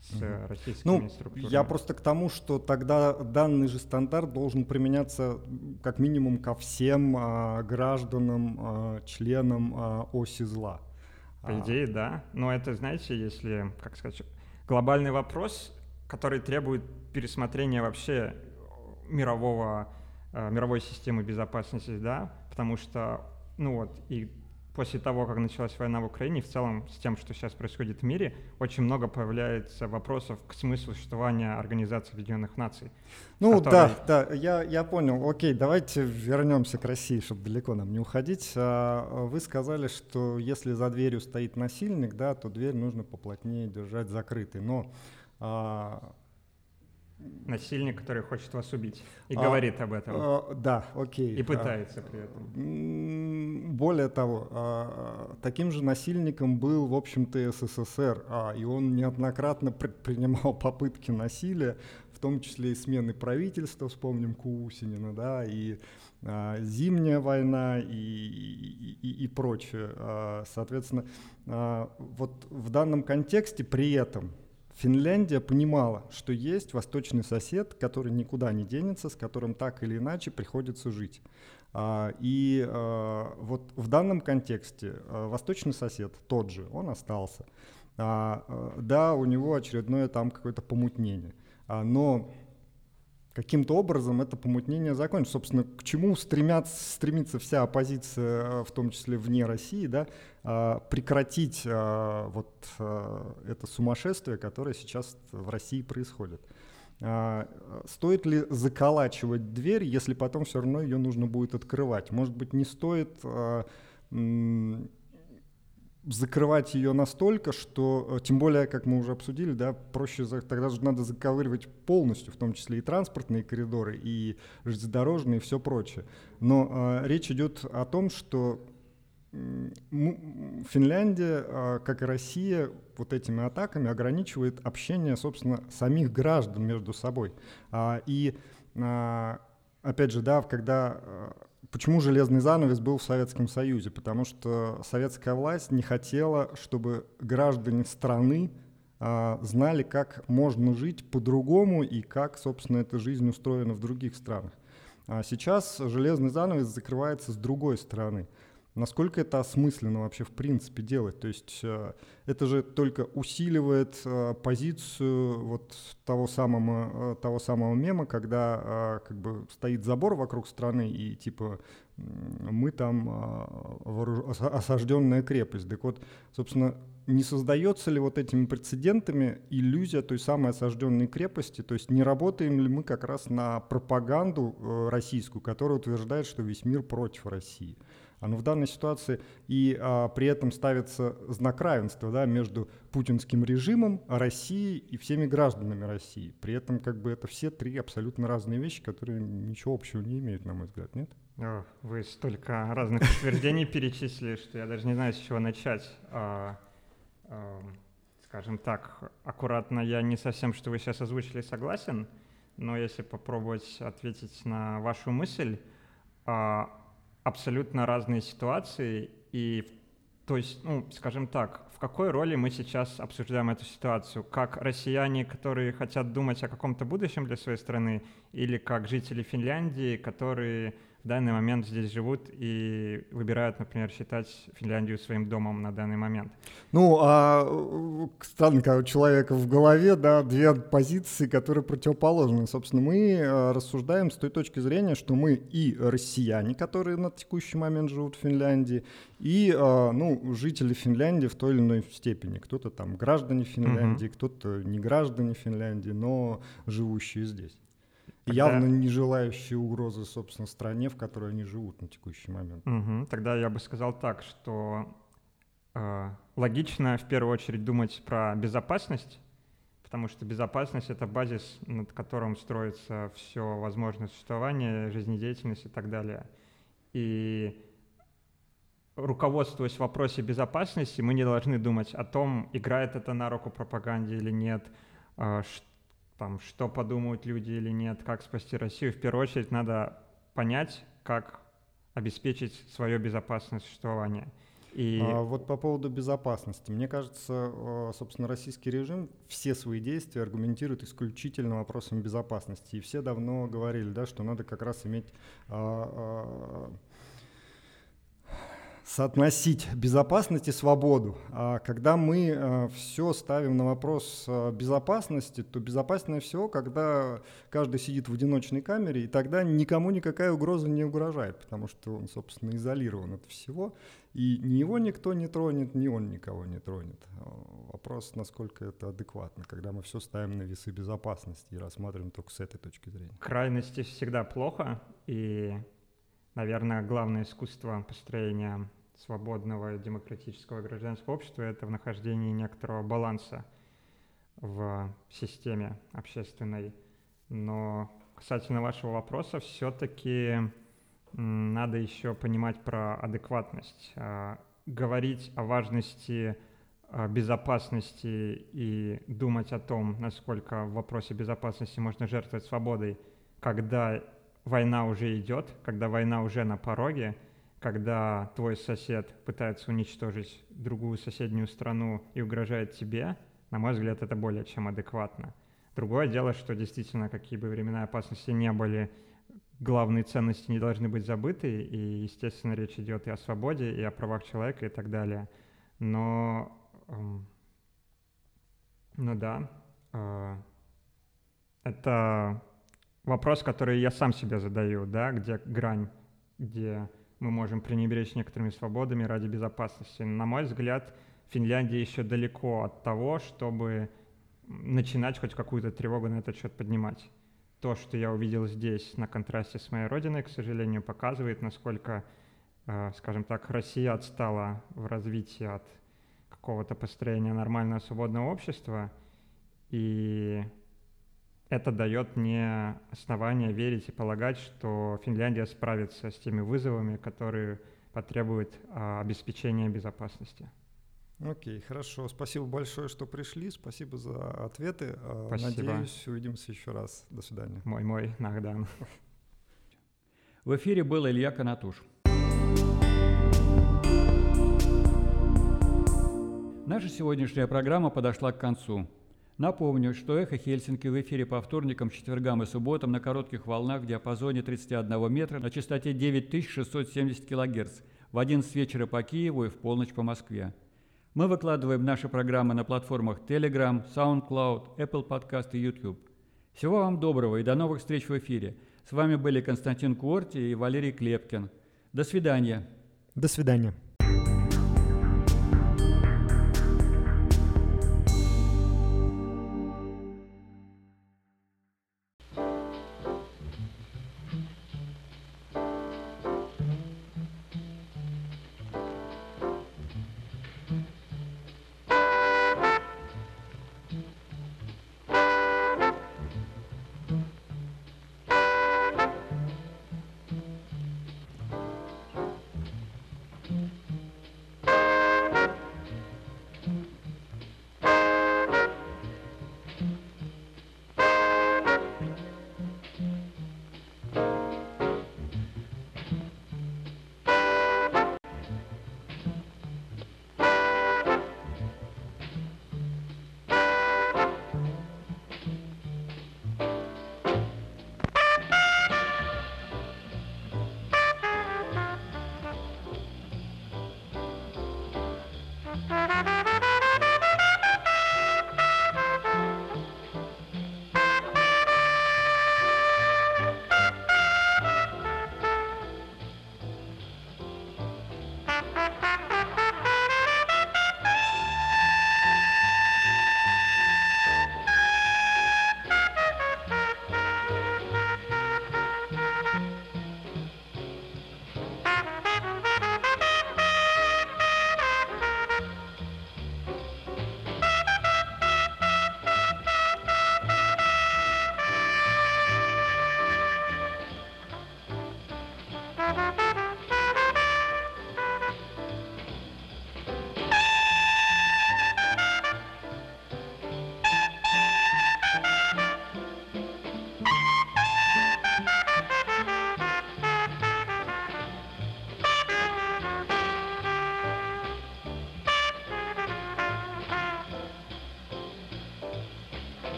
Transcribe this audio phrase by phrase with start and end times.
[0.00, 0.48] с угу.
[0.48, 1.50] российскими ну, структурами.
[1.50, 5.38] Я просто к тому, что тогда данный же стандарт должен применяться
[5.82, 10.80] как минимум ко всем а, гражданам, а, членам а, оси зла.
[11.42, 11.60] По а.
[11.60, 12.24] идее, да.
[12.32, 14.22] Но это, знаете, если, как сказать,
[14.68, 15.72] глобальный вопрос,
[16.08, 16.82] который требует
[17.12, 18.36] пересмотрения вообще
[19.08, 19.88] мирового,
[20.32, 23.22] мировой системы безопасности, да, потому что,
[23.56, 24.30] ну вот, и
[24.76, 28.02] после того, как началась война в Украине, в целом с тем, что сейчас происходит в
[28.02, 32.92] мире, очень много появляется вопросов к смыслу существования Организации Объединенных Наций.
[33.40, 33.96] Ну которые...
[34.06, 35.28] да, да, я, я понял.
[35.28, 38.52] Окей, давайте вернемся к России, чтобы далеко нам не уходить.
[38.54, 44.10] А, вы сказали, что если за дверью стоит насильник, да, то дверь нужно поплотнее держать
[44.10, 44.60] закрытой.
[44.60, 44.92] Но
[45.40, 46.12] а,
[47.18, 50.14] Насильник, который хочет вас убить и а, говорит об этом.
[50.16, 51.34] А, да, окей.
[51.34, 53.76] И пытается а, при этом.
[53.76, 60.52] Более того, а, таким же насильником был, в общем-то, СССР, а, и он неоднократно предпринимал
[60.58, 61.78] попытки насилия,
[62.12, 65.78] в том числе и смены правительства, вспомним Кусинина, да, и
[66.22, 69.90] а, зимняя война и, и, и, и прочее.
[69.96, 71.04] А, соответственно,
[71.46, 74.32] а, вот в данном контексте при этом
[74.76, 80.30] Финляндия понимала, что есть восточный сосед, который никуда не денется, с которым так или иначе
[80.30, 81.22] приходится жить.
[81.72, 87.46] А, и а, вот в данном контексте а, восточный сосед тот же, он остался.
[87.96, 91.32] Да, у него очередное там какое-то помутнение.
[91.66, 92.30] Но
[93.36, 95.34] каким-то образом это помутнение закончится.
[95.34, 100.06] Собственно, к чему стремятся, стремится вся оппозиция, в том числе вне России, да,
[100.42, 106.40] а, прекратить а, вот а, это сумасшествие, которое сейчас в России происходит.
[107.02, 107.46] А,
[107.86, 112.10] стоит ли заколачивать дверь, если потом все равно ее нужно будет открывать?
[112.12, 113.22] Может быть, не стоит
[116.06, 120.82] закрывать ее настолько, что, э, тем более, как мы уже обсудили, да, проще, тогда же
[120.82, 126.04] надо заковыривать полностью, в том числе и транспортные коридоры, и железнодорожные, и все прочее.
[126.40, 126.68] Но
[127.02, 128.64] э, речь идет о том, что
[130.70, 137.32] Финляндия, а, как и Россия, вот этими атаками ограничивает общение, собственно, самих граждан между собой.
[137.70, 138.36] А, и,
[138.76, 139.40] а,
[139.82, 141.00] опять же, да, когда...
[141.70, 143.90] Почему железный занавес был в Советском Союзе?
[143.90, 148.50] Потому что советская власть не хотела, чтобы граждане страны
[148.98, 154.52] знали, как можно жить по-другому и как, собственно, эта жизнь устроена в других странах.
[155.06, 158.28] А сейчас железный занавес закрывается с другой стороны–
[158.76, 161.18] Насколько это осмысленно вообще в принципе делать?
[161.18, 161.94] То есть э,
[162.26, 165.74] это же только усиливает э, позицию вот
[166.04, 171.58] того самого, э, того самого мема, когда как бы стоит забор вокруг страны и типа
[171.96, 173.08] мы там
[174.38, 175.66] осажденная крепость.
[175.70, 175.98] Так вот,
[176.32, 176.74] собственно,
[177.06, 181.62] не создается ли вот этими прецедентами иллюзия той самой осажденной крепости?
[181.62, 184.54] То есть не работаем ли мы как раз на пропаганду
[184.90, 187.78] российскую, которая утверждает, что весь мир против России?
[188.20, 193.44] А ну в данной ситуации и а, при этом ставится знак равенства да, между путинским
[193.44, 196.34] режимом, Россией и всеми гражданами России.
[196.40, 200.44] При этом как бы это все три абсолютно разные вещи, которые ничего общего не имеют,
[200.46, 201.10] на мой взгляд, нет?
[201.38, 205.86] О, вы столько разных утверждений перечислили, что я даже не знаю, с чего начать.
[206.10, 206.58] А,
[207.24, 207.60] а,
[208.22, 212.08] скажем так, аккуратно, я не совсем, что вы сейчас озвучили, согласен,
[212.56, 215.58] но если попробовать ответить на вашу мысль,
[217.26, 219.64] абсолютно разные ситуации, и
[220.26, 224.22] то есть, ну, скажем так, в какой роли мы сейчас обсуждаем эту ситуацию?
[224.22, 228.02] Как россияне, которые хотят думать о каком-то будущем для своей страны,
[228.32, 230.74] или как жители Финляндии, которые
[231.06, 234.26] в данный момент здесь живут и выбирают, например, считать
[234.56, 236.32] Финляндию своим домом на данный момент.
[236.72, 242.48] Ну, а странно, когда у человека в голове, да, две позиции, которые противоположны.
[242.48, 247.56] Собственно, мы э, рассуждаем с той точки зрения, что мы и россияне, которые на текущий
[247.56, 248.82] момент живут в Финляндии,
[249.20, 252.38] и, э, ну, жители Финляндии в той или иной степени.
[252.38, 254.14] Кто-то там граждане Финляндии, uh-huh.
[254.14, 257.56] кто-то не граждане Финляндии, но живущие здесь.
[258.26, 262.66] Явно не желающие угрозы, собственно, стране, в которой они живут на текущий момент.
[262.66, 263.06] Угу.
[263.06, 264.96] Тогда я бы сказал так, что
[265.74, 269.20] э, логично в первую очередь думать про безопасность,
[269.82, 276.26] потому что безопасность— это базис, над которым строится все возможное существование, жизнедеятельность и так далее.
[276.92, 277.64] И
[278.96, 284.16] руководствуясь в вопросе безопасности, мы не должны думать о том, играет это на руку пропаганде
[284.16, 284.66] или нет,
[285.16, 285.42] э,
[286.18, 289.98] там, что подумают люди или нет, как спасти Россию, в первую очередь надо
[290.34, 291.40] понять, как
[291.94, 294.28] обеспечить свое безопасное существование.
[294.76, 295.00] И...
[295.02, 296.70] А вот по поводу безопасности.
[296.70, 302.76] Мне кажется, э, собственно, российский режим все свои действия аргументирует исключительно вопросом безопасности.
[302.76, 305.06] И все давно говорили, да, что надо как раз иметь
[305.48, 306.70] а, а,
[308.86, 311.18] соотносить безопасность и свободу.
[311.32, 317.20] А когда мы э, все ставим на вопрос э, безопасности, то безопаснее всего, когда
[317.50, 322.08] каждый сидит в одиночной камере, и тогда никому никакая угроза не угрожает, потому что он,
[322.08, 323.74] собственно, изолирован от всего,
[324.14, 327.04] и ни его никто не тронет, ни он никого не тронет.
[327.18, 327.24] Э,
[327.72, 332.38] вопрос, насколько это адекватно, когда мы все ставим на весы безопасности и рассматриваем только с
[332.38, 333.16] этой точки зрения.
[333.18, 335.58] Крайности всегда плохо, и,
[336.36, 343.44] наверное, главное искусство построения свободного демократического гражданского общества— это в нахождении некоторого баланса
[344.36, 346.74] в системе общественной.
[347.28, 350.50] Но касательно вашего вопроса, все-таки
[351.12, 353.92] надо еще понимать про адекватность.
[353.96, 356.36] А, говорить о важности
[356.88, 362.98] а, безопасности и думать о том, насколько в вопросе безопасности можно жертвовать свободой,
[363.40, 364.02] когда
[364.44, 367.16] война уже идет, когда война уже на пороге—
[367.60, 373.16] когда твой сосед пытается уничтожить другую соседнюю страну и угрожает тебе,
[373.50, 375.34] на мой взгляд, это более чем адекватно.
[375.74, 378.90] Другое дело, что действительно, какие бы времена опасности не были,
[379.60, 383.90] главные ценности не должны быть забыты, и, естественно, речь идет и о свободе, и о
[383.90, 385.28] правах человека, и так далее.
[385.78, 386.56] Но,
[386.88, 387.26] эм,
[388.96, 389.50] ну да,
[389.92, 390.36] э,
[391.64, 392.42] это
[393.04, 395.88] вопрос, который я сам себе задаю, да, где грань,
[396.38, 396.88] где
[397.18, 400.02] мы можем пренебречь некоторыми свободами ради безопасности.
[400.02, 400.94] На мой взгляд,
[401.28, 403.88] Финляндия еще далеко от того, чтобы
[404.46, 407.10] начинать хоть какую-то тревогу на этот счет поднимать.
[407.60, 412.04] То, что я увидел здесь на контрасте с моей родиной, к сожалению, показывает, насколько,
[412.66, 415.64] э, скажем так, Россия отстала в развитии от
[416.28, 418.92] какого-то построения нормального свободного общества,
[419.70, 420.44] и
[421.48, 427.60] это дает мне основание верить и полагать, что Финляндия справится с теми вызовами, которые
[427.92, 430.50] потребуют а, обеспечения безопасности.
[431.18, 432.08] Окей, хорошо.
[432.08, 433.50] Спасибо большое, что пришли.
[433.50, 434.98] Спасибо за ответы.
[434.98, 435.72] А, Спасибо.
[435.72, 437.06] Надеюсь, увидимся еще раз.
[437.10, 437.62] До свидания.
[437.64, 438.66] Мой-мой, Нагдан.
[440.44, 441.82] В эфире был Илья Канатуш.
[446.66, 448.88] Наша сегодняшняя программа подошла к концу.
[449.38, 453.86] Напомню, что «Эхо Хельсинки» в эфире по вторникам, четвергам и субботам на коротких волнах в
[453.86, 457.80] диапазоне 31 метра на частоте 9670 кГц
[458.12, 460.54] в 11 вечера по Киеву и в полночь по Москве.
[461.12, 465.98] Мы выкладываем наши программы на платформах Telegram, SoundCloud, Apple Podcast и YouTube.
[466.54, 468.56] Всего вам доброго и до новых встреч в эфире.
[468.88, 471.50] С вами были Константин Куорти и Валерий Клепкин.
[471.92, 472.66] До свидания.
[473.14, 473.74] До свидания.